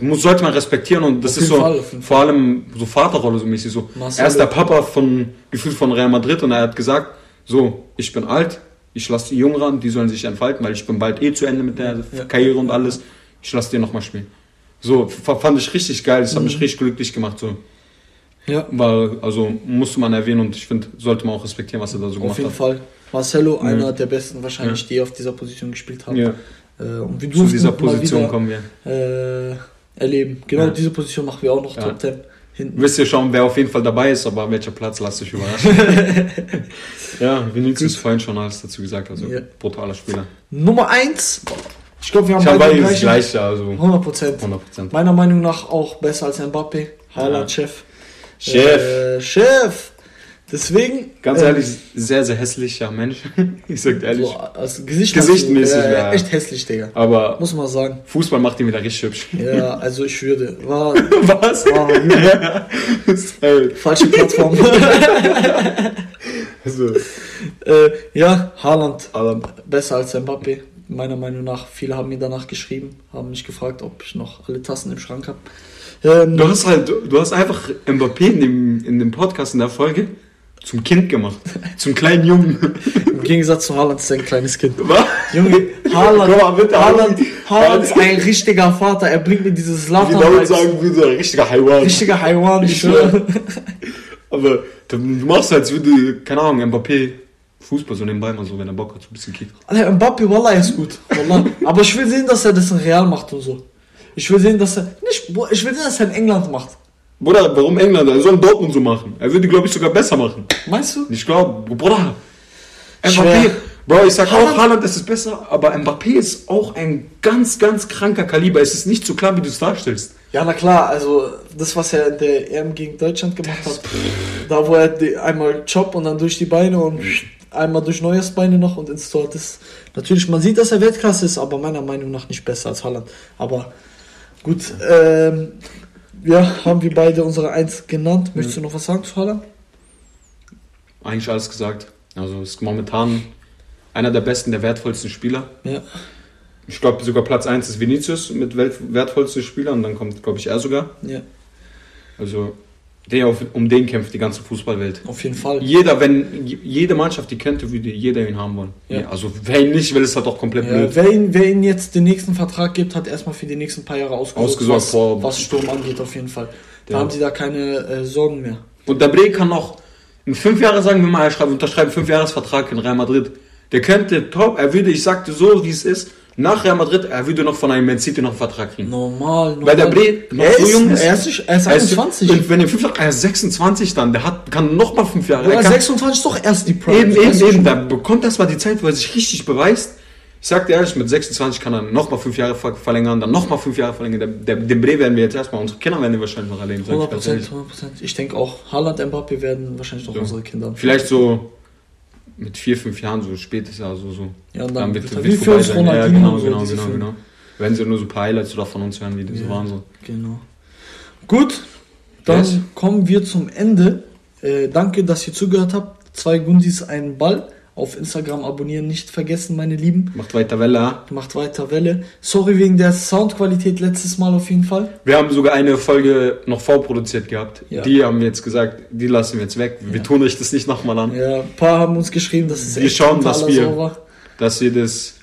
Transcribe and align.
muss, 0.00 0.22
sollte 0.22 0.42
man 0.42 0.52
respektieren 0.54 1.04
und 1.04 1.22
das 1.22 1.36
ist 1.36 1.48
so, 1.48 1.56
Fall, 1.56 1.80
vor 2.00 2.18
allem 2.20 2.64
so 2.74 2.86
Vaterrolle 2.86 3.38
so 3.38 3.44
mäßig 3.44 3.70
so. 3.70 3.90
Marcelo. 3.94 4.24
Er 4.24 4.28
ist 4.28 4.38
der 4.38 4.46
Papa 4.46 4.82
von, 4.82 5.28
gefühlt 5.50 5.74
von 5.74 5.92
Real 5.92 6.08
Madrid 6.08 6.42
und 6.42 6.52
er 6.52 6.62
hat 6.62 6.76
gesagt, 6.76 7.14
so, 7.44 7.84
ich 7.98 8.10
bin 8.12 8.24
alt, 8.24 8.60
ich 8.94 9.06
lasse 9.10 9.30
die 9.30 9.36
Jungen 9.36 9.56
ran, 9.56 9.80
die 9.80 9.90
sollen 9.90 10.08
sich 10.08 10.24
entfalten, 10.24 10.64
weil 10.64 10.72
ich 10.72 10.86
bin 10.86 10.98
bald 10.98 11.20
eh 11.22 11.34
zu 11.34 11.44
Ende 11.44 11.62
mit 11.62 11.78
der 11.78 12.02
Ja. 12.16 12.24
Karriere 12.24 12.56
und 12.56 12.70
alles. 12.70 13.02
Ich 13.42 13.52
lasse 13.52 13.72
dir 13.72 13.78
nochmal 13.80 14.00
spielen. 14.00 14.28
So, 14.80 15.08
fand 15.08 15.58
ich 15.58 15.74
richtig 15.74 16.02
geil, 16.02 16.22
das 16.22 16.34
hat 16.34 16.40
Mhm. 16.40 16.44
mich 16.48 16.60
richtig 16.60 16.78
glücklich 16.78 17.12
gemacht, 17.12 17.38
so. 17.38 17.56
Ja, 18.46 18.66
Weil, 18.70 19.18
also, 19.22 19.52
musste 19.66 20.00
man 20.00 20.12
erwähnen 20.12 20.40
und 20.40 20.56
ich 20.56 20.66
finde, 20.66 20.86
sollte 20.98 21.26
man 21.26 21.36
auch 21.36 21.44
respektieren, 21.44 21.80
was 21.82 21.94
er 21.94 22.00
da 22.00 22.08
so 22.08 22.16
auf 22.16 22.20
gemacht 22.20 22.38
jeden 22.38 22.50
hat. 22.50 22.56
Fall. 22.56 22.80
Marcelo, 23.12 23.58
einer 23.60 23.92
der 23.92 24.06
besten 24.06 24.42
wahrscheinlich, 24.42 24.82
Ja. 24.82 24.86
die 24.88 25.00
auf 25.00 25.12
dieser 25.12 25.32
Position 25.32 25.70
gespielt 25.70 26.06
haben. 26.06 26.16
Ja, 26.16 26.34
Äh, 26.80 26.82
und 27.00 27.20
wir 27.22 27.30
zu 27.30 27.44
dieser 27.44 27.70
Position 27.72 28.22
wieder, 28.22 28.28
kommen 28.30 28.48
wir. 28.50 28.58
äh, 28.92 29.56
erleben. 29.96 30.42
Genau 30.48 30.64
Ja. 30.64 30.70
diese 30.70 30.90
Position 30.90 31.24
machen 31.26 31.38
wir 31.42 31.52
auch 31.52 31.62
noch 31.62 31.76
Ja. 31.76 31.82
Top 31.84 32.00
10 32.00 32.14
hinten. 32.54 32.82
Wisst 32.82 32.98
ihr 32.98 33.06
schon, 33.06 33.32
wer 33.32 33.44
auf 33.44 33.56
jeden 33.56 33.70
Fall 33.70 33.82
dabei 33.84 34.10
ist, 34.10 34.26
aber 34.26 34.50
welcher 34.50 34.72
Platz, 34.72 34.98
lasst 34.98 35.22
euch 35.22 35.32
überraschen. 35.32 35.70
ja, 37.20 37.46
Vinicius 37.54 37.96
vorhin 37.96 38.18
schon 38.20 38.36
alles 38.38 38.62
dazu 38.62 38.82
gesagt, 38.82 39.10
also 39.10 39.26
Ja. 39.26 39.40
brutaler 39.58 39.94
Spieler. 39.94 40.24
Nummer 40.50 40.88
1. 40.90 41.42
Ich 42.02 42.12
glaube, 42.12 42.28
wir 42.28 42.34
haben 42.34 42.42
Ich 42.42 42.48
beide 42.48 42.58
beide 42.58 42.80
das 42.82 43.00
gleiche, 43.00 43.40
also 43.40 43.70
100 43.70 44.02
Prozent. 44.02 44.42
100%. 44.42 44.92
Meiner 44.92 45.12
Meinung 45.12 45.40
nach 45.40 45.68
auch 45.70 45.96
besser 45.96 46.26
als 46.26 46.40
Mbappé. 46.40 46.88
Haaland, 47.14 47.50
Chef. 48.38 48.62
Chef. 48.62 48.80
Äh, 48.80 49.20
Chef. 49.20 49.90
Deswegen. 50.52 51.10
Ganz 51.22 51.40
äh, 51.40 51.46
ehrlich, 51.46 51.66
sehr, 51.94 52.24
sehr 52.24 52.36
hässlicher 52.36 52.90
Mensch. 52.90 53.22
ich 53.68 53.80
sag 53.80 54.02
ehrlich. 54.02 54.26
So, 54.26 54.36
als 54.36 54.84
Gesicht 54.84 55.14
Gesichtmäßig, 55.14 55.76
äh, 55.82 55.92
ja. 55.92 56.12
Echt 56.12 56.30
hässlich, 56.30 56.66
Digga. 56.66 56.90
Aber 56.94 57.38
Muss 57.40 57.54
man 57.54 57.66
sagen. 57.66 58.00
Fußball 58.04 58.38
macht 58.38 58.60
ihn 58.60 58.66
wieder 58.66 58.82
richtig 58.82 59.02
hübsch. 59.04 59.26
Ja, 59.32 59.78
also 59.78 60.04
ich 60.04 60.22
würde. 60.22 60.56
War, 60.64 60.94
Was? 61.22 61.64
war 61.66 62.68
falsche 63.74 64.06
Plattform. 64.06 64.56
also, 66.64 66.94
äh, 67.64 67.90
ja, 68.12 68.52
Haaland. 68.62 69.08
aber 69.12 69.40
Besser 69.66 69.96
als 69.96 70.14
Mbappé. 70.14 70.60
Meiner 70.86 71.16
Meinung 71.16 71.44
nach. 71.44 71.66
Viele 71.66 71.96
haben 71.96 72.10
mir 72.10 72.18
danach 72.18 72.46
geschrieben, 72.46 72.90
haben 73.12 73.30
mich 73.30 73.44
gefragt, 73.44 73.80
ob 73.80 74.02
ich 74.04 74.14
noch 74.14 74.46
alle 74.48 74.60
Tassen 74.60 74.92
im 74.92 74.98
Schrank 74.98 75.26
habe. 75.28 75.38
Ähm, 76.04 76.36
du 76.36 76.48
hast 76.48 76.66
halt, 76.66 76.88
du, 76.88 77.20
hast 77.20 77.32
einfach 77.32 77.70
Mbappé 77.86 78.26
in 78.26 78.40
dem, 78.40 78.84
in 78.84 78.98
dem 78.98 79.10
Podcast 79.10 79.54
in 79.54 79.60
der 79.60 79.70
Folge 79.70 80.08
zum 80.62 80.84
Kind 80.84 81.08
gemacht. 81.08 81.36
Zum 81.76 81.94
kleinen 81.94 82.24
Jungen. 82.26 82.58
Im 83.06 83.22
Gegensatz 83.22 83.66
zu 83.66 83.76
Haaland 83.76 84.00
ist 84.00 84.10
er 84.10 84.18
ein 84.18 84.24
kleines 84.24 84.56
Kind. 84.56 84.74
Was? 84.78 85.04
Junge, 85.34 85.66
Haaland, 85.92 86.36
mal, 86.38 86.50
bitte, 86.52 86.82
Haaland, 86.82 87.18
Haaland. 87.50 87.84
Ist 87.84 87.98
ein 87.98 88.16
richtiger 88.16 88.72
Vater. 88.72 89.08
Er 89.08 89.18
bringt 89.18 89.44
mir 89.44 89.52
dieses 89.52 89.88
Wie 89.88 89.92
David 89.92 90.20
Latan 90.20 90.46
sagen 90.46 90.80
würde, 90.80 91.10
ein 91.10 91.16
richtiger 91.16 91.50
Haiwan. 91.50 91.82
Richtiger 91.82 92.20
Haiwan, 92.20 92.64
ich 92.64 92.80
schwöre. 92.80 93.26
Aber 94.30 94.62
du 94.88 94.98
machst 94.98 95.52
als 95.52 95.70
würde, 95.70 96.20
keine 96.24 96.40
Ahnung, 96.40 96.62
Mbappé 96.70 97.10
Fußball 97.60 97.96
so 97.96 98.04
nebenbei 98.04 98.32
mal 98.32 98.44
so, 98.44 98.58
wenn 98.58 98.66
er 98.66 98.74
Bock 98.74 98.94
hat, 98.94 99.02
so 99.02 99.08
ein 99.10 99.14
bisschen 99.14 99.32
kickt. 99.34 99.54
Alter, 99.66 99.90
Mbappé, 99.90 100.28
Wallah, 100.28 100.52
ist 100.52 100.76
gut. 100.76 100.98
Wallah. 101.10 101.44
Aber 101.64 101.80
ich 101.82 101.96
will 101.96 102.08
sehen, 102.08 102.26
dass 102.26 102.44
er 102.44 102.52
das 102.54 102.70
in 102.70 102.78
Real 102.78 103.06
macht 103.06 103.32
und 103.32 103.40
so. 103.40 103.62
Ich 104.16 104.30
will 104.30 104.38
sehen, 104.40 104.58
dass 104.58 104.76
er. 104.76 104.84
Nicht, 105.02 105.28
ich 105.50 105.64
will 105.64 105.74
sehen, 105.74 105.84
dass 105.84 106.00
er 106.00 106.06
in 106.06 106.12
England 106.12 106.50
macht. 106.50 106.70
Bruder, 107.20 107.54
warum 107.56 107.78
England? 107.78 108.08
Er 108.10 108.20
soll 108.20 108.36
Dortmund 108.38 108.72
so 108.74 108.80
machen. 108.80 109.14
Er 109.18 109.32
würde, 109.32 109.48
glaube 109.48 109.66
ich, 109.66 109.72
sogar 109.72 109.90
besser 109.90 110.16
machen. 110.16 110.44
Meinst 110.66 110.96
du? 110.96 111.06
Ich 111.10 111.24
glaube, 111.24 111.74
Bruder. 111.74 112.14
Mbappé. 113.02 113.50
Bro, 113.86 114.06
ich 114.06 114.14
sag 114.14 114.30
Haaland- 114.30 114.52
auch, 114.52 114.56
Haaland 114.56 114.84
ist 114.84 114.96
es 114.96 115.02
besser, 115.04 115.46
aber 115.50 115.74
Mbappé 115.76 116.14
ist 116.14 116.48
auch 116.48 116.74
ein 116.74 117.10
ganz, 117.20 117.58
ganz 117.58 117.86
kranker 117.86 118.24
Kaliber. 118.24 118.60
Es 118.62 118.72
ist 118.72 118.86
nicht 118.86 119.06
so 119.06 119.14
klar, 119.14 119.36
wie 119.36 119.42
du 119.42 119.48
es 119.48 119.58
darstellst. 119.58 120.14
Ja, 120.32 120.42
na 120.44 120.54
klar, 120.54 120.88
also 120.88 121.28
das, 121.56 121.76
was 121.76 121.92
er 121.92 122.08
in 122.08 122.18
der 122.18 122.50
EM 122.52 122.74
gegen 122.74 122.96
Deutschland 122.96 123.36
gemacht 123.36 123.58
hat, 123.64 123.80
da 124.48 124.66
wo 124.66 124.74
er 124.74 124.88
die, 124.88 125.16
einmal 125.16 125.64
Chop 125.70 125.94
und 125.94 126.04
dann 126.04 126.16
durch 126.16 126.38
die 126.38 126.46
Beine 126.46 126.80
und 126.80 126.98
einmal 127.50 127.82
durch 127.82 128.00
Neues 128.00 128.30
Beine 128.30 128.58
noch 128.58 128.76
und 128.78 128.88
ins 128.88 129.10
Tor. 129.10 129.28
Das 129.30 129.58
natürlich, 129.94 130.28
man 130.30 130.40
sieht, 130.40 130.56
dass 130.56 130.72
er 130.72 130.80
Weltklasse 130.80 131.26
ist, 131.26 131.36
aber 131.36 131.58
meiner 131.58 131.82
Meinung 131.82 132.10
nach 132.10 132.26
nicht 132.28 132.44
besser 132.44 132.70
als 132.70 132.82
Haaland. 132.82 133.06
Aber 133.36 133.70
gut, 134.44 134.72
ähm, 134.88 135.52
ja, 136.22 136.64
haben 136.64 136.80
wir 136.80 136.94
beide 136.94 137.24
unsere 137.24 137.50
Eins 137.50 137.86
genannt. 137.88 138.36
Möchtest 138.36 138.56
du 138.56 138.60
noch 138.60 138.72
was 138.72 138.84
sagen 138.84 139.02
zu 139.02 139.16
Haaland? 139.16 139.42
Eigentlich 141.02 141.28
alles 141.28 141.50
gesagt. 141.50 141.88
Also 142.14 142.42
ist 142.42 142.62
momentan 142.62 143.22
einer 143.92 144.10
der 144.10 144.20
besten, 144.20 144.52
der 144.52 144.62
wertvollsten 144.62 145.10
Spieler. 145.10 145.48
Ja. 145.64 145.82
Ich 146.66 146.80
glaube 146.80 147.04
sogar 147.04 147.24
Platz 147.24 147.46
1 147.46 147.68
ist 147.68 147.80
Vinicius 147.80 148.30
mit 148.30 148.56
wertvollsten 148.56 149.42
Spieler 149.42 149.72
und 149.72 149.82
dann 149.82 149.96
kommt, 149.96 150.22
glaube 150.22 150.38
ich, 150.38 150.46
er 150.46 150.58
sogar. 150.58 150.90
Ja, 151.02 151.20
Also 152.18 152.56
der, 153.10 153.26
auf- 153.26 153.44
um 153.52 153.68
den 153.68 153.84
kämpft 153.86 154.14
die 154.14 154.18
ganze 154.18 154.42
Fußballwelt. 154.42 155.02
auf 155.06 155.22
jeden 155.24 155.34
Fall. 155.36 155.62
Jeder, 155.62 156.00
wenn 156.00 156.46
jede 156.46 156.94
Mannschaft 156.94 157.30
die 157.30 157.36
könnte, 157.38 157.70
würde 157.70 157.90
jeder 157.90 158.26
ihn 158.28 158.36
haben 158.38 158.56
wollen. 158.56 158.70
Ja. 158.88 159.00
Ja. 159.00 159.08
Also 159.10 159.30
wer 159.42 159.60
ihn 159.60 159.72
nicht 159.72 159.94
will, 159.94 160.02
ist 160.02 160.16
halt 160.16 160.26
auch 160.26 160.38
komplett 160.38 160.64
Ja, 160.66 160.72
blöd. 160.72 160.90
wer, 160.94 161.10
ihn, 161.12 161.34
wer 161.34 161.50
ihn 161.50 161.62
jetzt 161.62 161.94
den 161.94 162.04
nächsten 162.04 162.34
Vertrag 162.34 162.72
gibt, 162.74 162.94
hat 162.94 163.06
erstmal 163.06 163.34
für 163.34 163.46
die 163.46 163.56
nächsten 163.56 163.84
paar 163.84 163.98
Jahre 163.98 164.14
ausgesorgt, 164.14 164.48
Ausgesorgt 164.50 164.82
was, 164.82 164.90
vor- 164.90 165.22
was 165.22 165.40
Sturm 165.40 165.68
angeht, 165.68 166.00
auf 166.00 166.14
jeden 166.14 166.28
Fall. 166.28 166.48
Da 166.86 166.98
haben 166.98 167.10
sie 167.10 167.18
da 167.18 167.30
keine 167.30 167.76
äh, 167.78 168.04
Sorgen 168.04 168.40
mehr. 168.42 168.58
Und 168.86 169.00
der 169.00 169.08
Bre 169.08 169.30
kann 169.30 169.48
noch 169.48 169.78
in 170.26 170.34
fünf 170.34 170.60
Jahren 170.60 170.82
sagen 170.82 171.02
er 171.14 171.30
schreibt, 171.30 171.50
unterschreibt 171.50 171.92
fünf 171.92 172.08
Jahresvertrag 172.08 172.72
in 172.72 172.78
Real 172.78 172.94
Madrid. 172.94 173.32
Der 173.72 173.80
könnte 173.80 174.30
top, 174.30 174.58
er 174.58 174.72
würde, 174.72 174.90
ich 174.90 175.02
sagte 175.02 175.32
so, 175.32 175.64
wie 175.64 175.70
es 175.70 175.84
ist, 175.84 176.10
nach 176.36 176.64
Real 176.64 176.74
Madrid, 176.76 177.04
er 177.04 177.26
würde 177.26 177.44
noch 177.44 177.54
von 177.54 177.70
einem 177.70 177.86
Man 177.86 177.98
City 177.98 178.20
noch 178.20 178.30
einen 178.30 178.38
Vertrag 178.38 178.74
kriegen. 178.74 178.90
Normal, 178.90 179.50
normal. 179.56 179.66
Weil 179.66 179.76
der 179.76 179.86
Bre 179.86 180.24
er 180.36 180.52
so 180.58 180.64
ist, 180.64 180.72
jung 180.72 180.90
ist. 180.90 181.00
Er 181.00 181.14
ist, 181.14 181.26
er 181.26 181.56
ist 181.56 181.66
Er 181.66 181.76
ist- 181.76 181.92
21. 181.98 182.30
und 182.30 182.48
wenn 182.48 182.60
er 182.60 182.68
fünf 182.68 182.82
Jahre, 182.82 182.94
er 182.98 183.08
ist 183.10 183.20
26 183.20 183.94
dann, 183.94 184.12
der 184.12 184.24
hat, 184.24 184.50
kann 184.50 184.76
noch 184.76 184.94
mal 184.96 185.04
fünf 185.04 185.28
Jahre. 185.28 185.46
Oder 185.46 185.54
er 185.56 185.62
kann, 185.62 185.72
26 185.72 186.18
ist 186.18 186.24
doch 186.24 186.42
erst 186.44 186.66
die 186.68 186.74
Prime. 186.74 186.98
eben, 186.98 187.12
eben, 187.12 187.48
eben, 187.48 187.64
da 187.64 187.74
bekommt 187.74 188.24
erst 188.24 188.38
mal 188.38 188.46
die 188.46 188.58
Zeit, 188.58 188.82
wo 188.82 188.86
er 188.88 188.92
sich 188.92 189.14
richtig 189.14 189.44
beweist. 189.44 189.94
Ich 190.42 190.48
sag 190.48 190.66
dir 190.66 190.74
ehrlich, 190.74 190.94
mit 190.96 191.08
26 191.08 191.58
kann 191.58 191.72
er 191.72 191.80
noch 191.80 192.10
mal 192.10 192.18
fünf 192.18 192.36
Jahre 192.36 192.54
ver- 192.54 192.74
verlängern, 192.76 193.18
dann 193.18 193.30
noch 193.30 193.48
mal 193.48 193.56
fünf 193.56 193.78
Jahre 193.78 193.94
verlängern. 193.94 194.18
Der, 194.20 194.26
der, 194.28 194.56
den 194.56 194.80
Bre 194.80 194.98
werden 194.98 195.16
wir 195.16 195.22
jetzt 195.22 195.34
erstmal, 195.36 195.62
unsere 195.62 195.78
Kinder 195.78 195.98
werden 196.02 196.12
wir 196.12 196.20
wahrscheinlich 196.20 196.52
noch 196.52 196.60
erleben. 196.60 196.84
sag 196.86 196.88
ich 196.94 197.00
100 197.00 197.10
ganz 197.10 197.24
Prozent, 197.24 197.34
ehrlich. 197.36 197.50
100 197.50 197.68
Prozent. 197.70 197.92
Ich 198.02 198.14
denke 198.14 198.36
auch, 198.36 198.58
Haaland, 198.70 199.00
Mbappé 199.00 199.40
werden 199.40 199.78
wahrscheinlich 199.78 200.06
noch 200.06 200.14
So. 200.14 200.20
unsere 200.20 200.42
Kinder. 200.42 200.72
Vielleicht 200.74 201.06
so 201.08 201.50
mit 202.36 202.56
vier, 202.58 202.76
fünf 202.76 203.00
Jahren, 203.00 203.22
so 203.22 203.36
spätestens, 203.36 203.80
also 203.84 204.10
so. 204.10 204.28
Ja, 204.52 204.62
und 204.64 204.74
Dann 204.74 204.92
dann, 204.92 204.94
wird, 204.94 205.10
wird, 205.10 205.24
wird 205.24 205.34
für 205.38 205.44
vorbei 205.44 205.62
sein. 205.62 205.86
Ja, 205.86 206.06
genau, 206.08 206.38
so, 206.38 206.44
genau, 206.44 206.64
genau, 206.64 206.86
genau. 206.86 207.14
Wenn 207.58 207.74
sie 207.74 207.84
nur 207.84 207.98
so 207.98 208.04
ein 208.04 208.08
paar 208.08 208.24
Highlights 208.24 208.52
oder 208.54 208.66
von 208.66 208.82
uns 208.82 209.00
hören, 209.00 209.16
wie 209.16 209.24
die 209.24 209.36
so 209.36 209.44
Ja. 209.44 209.50
waren. 209.50 209.66
So. 209.68 209.82
Genau. 210.04 210.40
Gut, 211.26 211.62
dann 212.24 212.38
Yes. 212.38 212.58
kommen 212.74 213.06
wir 213.08 213.24
zum 213.24 213.48
Ende. 213.48 214.02
Äh, 214.42 214.68
danke, 214.68 215.04
dass 215.04 215.26
ihr 215.26 215.32
zugehört 215.32 215.72
habt. 215.72 216.16
Zwei 216.16 216.38
Gundis, 216.38 216.82
einen 216.82 217.16
Ball. 217.18 217.48
Auf 217.76 217.98
Instagram 217.98 218.44
abonnieren 218.44 218.86
nicht 218.86 219.10
vergessen, 219.10 219.56
meine 219.56 219.74
Lieben. 219.74 220.12
Macht 220.14 220.32
weiter 220.32 220.60
Welle. 220.60 220.78
ja. 220.78 221.04
Macht 221.10 221.34
weiter 221.34 221.72
Welle. 221.72 222.04
Sorry 222.20 222.56
wegen 222.58 222.76
der 222.76 222.92
Soundqualität 222.92 223.80
letztes 223.80 224.16
Mal 224.16 224.32
auf 224.32 224.48
jeden 224.48 224.62
Fall. 224.62 225.00
Wir 225.04 225.16
haben 225.16 225.28
sogar 225.32 225.54
eine 225.54 225.76
Folge 225.76 226.38
noch 226.46 226.60
vorproduziert 226.60 227.26
gehabt. 227.26 227.64
Ja. 227.70 227.82
Die 227.82 228.04
haben 228.04 228.20
wir 228.20 228.28
jetzt 228.28 228.42
gesagt, 228.44 228.82
die 228.92 229.08
lassen 229.08 229.38
wir 229.38 229.42
jetzt 229.42 229.58
weg. 229.58 229.78
Wir 229.80 229.96
Ja. 229.96 230.02
tun 230.04 230.22
euch 230.22 230.38
das 230.38 230.52
nicht 230.52 230.68
nochmal 230.68 230.98
an. 231.00 231.16
Ja, 231.16 231.40
ein 231.40 231.50
paar 231.56 231.80
haben 231.80 231.96
uns 231.96 232.12
geschrieben, 232.12 232.46
dass 232.46 232.62
es 232.62 232.76
Wir 232.76 232.88
schauen, 232.88 233.20
dass 233.24 233.44
wir- 233.46 233.64
Sau 233.64 233.76
war. 233.76 233.98
Dass 234.38 234.60
wir 234.60 234.72
das 234.72 235.14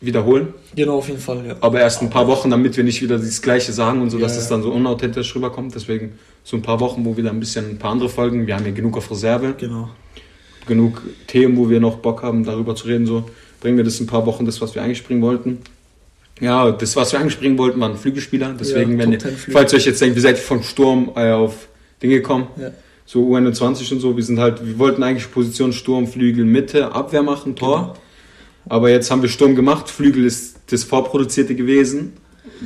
wiederholen. 0.00 0.54
Genau, 0.76 0.98
auf 0.98 1.08
jeden 1.08 1.20
Fall, 1.20 1.44
ja. 1.44 1.56
Aber 1.60 1.80
erst 1.80 2.02
ein 2.02 2.10
paar 2.10 2.28
Wochen, 2.28 2.50
damit 2.50 2.76
wir 2.76 2.84
nicht 2.84 3.02
wieder 3.02 3.18
das 3.18 3.42
Gleiche 3.42 3.72
sagen 3.72 4.00
und 4.02 4.10
so, 4.10 4.18
dass 4.18 4.36
es 4.36 4.44
ja. 4.44 4.50
dann 4.50 4.62
so 4.62 4.70
unauthentisch 4.70 5.34
rüberkommt. 5.34 5.74
Deswegen 5.74 6.12
so 6.44 6.56
ein 6.56 6.62
paar 6.62 6.78
Wochen, 6.78 7.04
wo 7.04 7.16
wir 7.16 7.24
dann 7.24 7.36
ein 7.36 7.40
bisschen 7.40 7.68
ein 7.70 7.78
paar 7.78 7.90
andere 7.90 8.08
Folgen. 8.08 8.46
Wir 8.46 8.54
haben 8.54 8.64
ja 8.66 8.70
genug 8.72 8.96
auf 8.96 9.10
Reserve. 9.10 9.54
Genau. 9.58 9.88
Genug 10.66 11.02
Themen, 11.26 11.56
wo 11.56 11.68
wir 11.70 11.80
noch 11.80 11.96
Bock 11.98 12.22
haben, 12.22 12.44
darüber 12.44 12.74
zu 12.74 12.86
reden. 12.86 13.06
So. 13.06 13.24
bringen 13.60 13.76
wir 13.76 13.84
das 13.84 13.98
in 14.00 14.04
ein 14.04 14.08
paar 14.08 14.26
Wochen, 14.26 14.44
das, 14.46 14.60
was 14.60 14.74
wir 14.74 14.82
eigentlich 14.82 15.04
bringen 15.04 15.22
wollten. 15.22 15.58
Ja, 16.40 16.70
das, 16.70 16.94
was 16.96 17.12
wir 17.12 17.20
eigentlich 17.20 17.38
bringen 17.38 17.56
wollten, 17.56 17.80
waren 17.80 17.96
Flügelspieler. 17.96 18.54
Deswegen, 18.60 18.92
Ja, 18.92 18.98
wenn 18.98 19.12
ihr, 19.12 19.18
10 19.18 19.36
Flügel. 19.36 19.52
falls 19.54 19.72
ihr 19.72 19.78
euch 19.78 19.86
jetzt 19.86 20.00
denkt, 20.00 20.14
wir 20.16 20.22
seid 20.22 20.38
vom 20.38 20.62
Sturm 20.62 21.10
äh, 21.16 21.30
auf 21.32 21.68
Dinge 22.02 22.16
gekommen, 22.16 22.48
Ja. 22.60 22.70
so 23.06 23.26
U21 23.34 23.92
und 23.94 24.00
so, 24.00 24.14
wir 24.16 24.22
sind 24.22 24.38
halt, 24.38 24.64
wir 24.64 24.78
wollten 24.78 25.02
eigentlich 25.02 25.30
Position 25.32 25.72
Sturm, 25.72 26.06
Flügel, 26.06 26.44
Mitte, 26.44 26.92
Abwehr 26.92 27.22
machen, 27.22 27.56
Tor. 27.56 27.78
Genau. 27.80 27.94
Aber 28.68 28.90
jetzt 28.90 29.10
haben 29.10 29.22
wir 29.22 29.28
Sturm 29.30 29.54
gemacht, 29.54 29.88
Flügel 29.88 30.24
ist 30.26 30.56
das 30.70 30.84
Vorproduzierte 30.84 31.54
gewesen. 31.54 32.12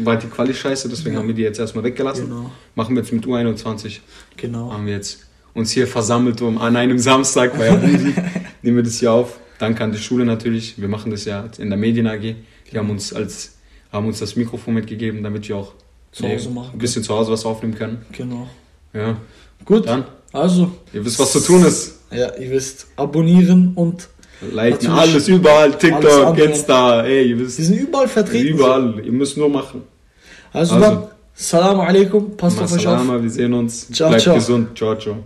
War 0.03 0.17
die 0.17 0.27
Quali 0.29 0.55
scheiße, 0.55 0.89
deswegen 0.89 1.15
Ja. 1.15 1.21
haben 1.21 1.29
wir 1.29 1.35
die 1.35 1.43
jetzt 1.43 1.61
erstmal 1.61 1.85
weggelassen. 1.85 2.27
Genau, 2.29 2.51
Machen 2.75 2.97
wir 2.97 3.03
jetzt 3.03 3.13
mit 3.13 3.25
U21 3.27 4.01
genau. 4.37 4.73
haben 4.73 4.87
wir 4.87 4.95
jetzt 4.95 5.21
uns 5.55 5.71
hier 5.73 5.87
versammelt 5.87 6.41
um 6.43 6.59
an 6.59 6.77
einem 6.77 6.99
Samstag 6.99 7.57
bei 7.59 7.71
Abudi. 7.71 8.15
nehmen 8.63 8.77
wir 8.77 8.83
das 8.85 8.99
hier 9.01 9.13
auf. 9.13 9.39
Danke 9.59 9.85
an 9.85 9.93
die 9.93 9.99
Schule 9.99 10.25
natürlich. 10.25 10.81
Wir 10.81 10.89
machen 10.89 11.11
das 11.11 11.25
ja 11.25 11.45
in 11.59 11.69
der 11.71 11.79
Medien 11.79 12.07
AG. 12.07 12.21
Die 12.21 12.79
haben 12.79 12.91
uns 12.91 13.13
als 13.13 13.57
haben 13.93 14.07
uns 14.07 14.21
das 14.21 14.37
Mikrofon 14.37 14.75
mitgegeben, 14.75 15.23
damit 15.23 15.49
wir 15.49 15.57
auch 15.57 15.73
Zu 16.13 16.29
Hause 16.29 16.51
machen 16.51 16.71
ein 16.75 16.79
bisschen 16.79 17.03
zu 17.03 17.15
Hause 17.15 17.33
was 17.33 17.45
aufnehmen 17.45 17.75
können. 17.75 18.05
Genau. 18.13 18.49
Ja, 18.95 19.17
Gut, 19.65 19.87
dann 19.87 20.05
also, 20.33 20.71
ihr 20.93 21.05
wisst, 21.05 21.19
was 21.19 21.33
zu 21.33 21.41
tun 21.41 21.65
ist. 21.65 21.99
ja, 22.13 22.35
ihr 22.37 22.51
wisst, 22.51 22.87
abonnieren 22.97 23.73
und 23.75 24.09
Liken 24.53 24.89
alles 24.89 25.29
überall, 25.29 25.77
TikTok, 25.77 26.27
Alles. 26.39 26.45
Insta, 26.47 27.03
ey, 27.05 27.29
ihr 27.31 27.39
wir 27.39 27.47
wisst 27.47 27.57
sind 27.59 27.77
überall 27.79 28.09
vertreten. 28.09 28.47
überall. 28.49 29.03
Ihr 29.05 29.13
müsst 29.13 29.37
nur 29.37 29.49
machen. 29.51 29.83
Also, 30.53 30.77
Also. 30.77 30.87
dann, 30.87 31.03
Salam 31.35 31.81
alaikum, 31.81 32.37
passt 32.37 32.61
auf 32.61 32.73
euch 32.73 32.87
auf. 32.87 33.23
Wir 33.23 33.31
sehen 33.31 33.53
uns. 33.55 33.91
Ciao, 33.91 34.09
Bleibt 34.09 34.23
ciao. 34.23 34.35
gesund. 34.37 34.77
Ciao, 34.77 34.95
ciao. 34.97 35.25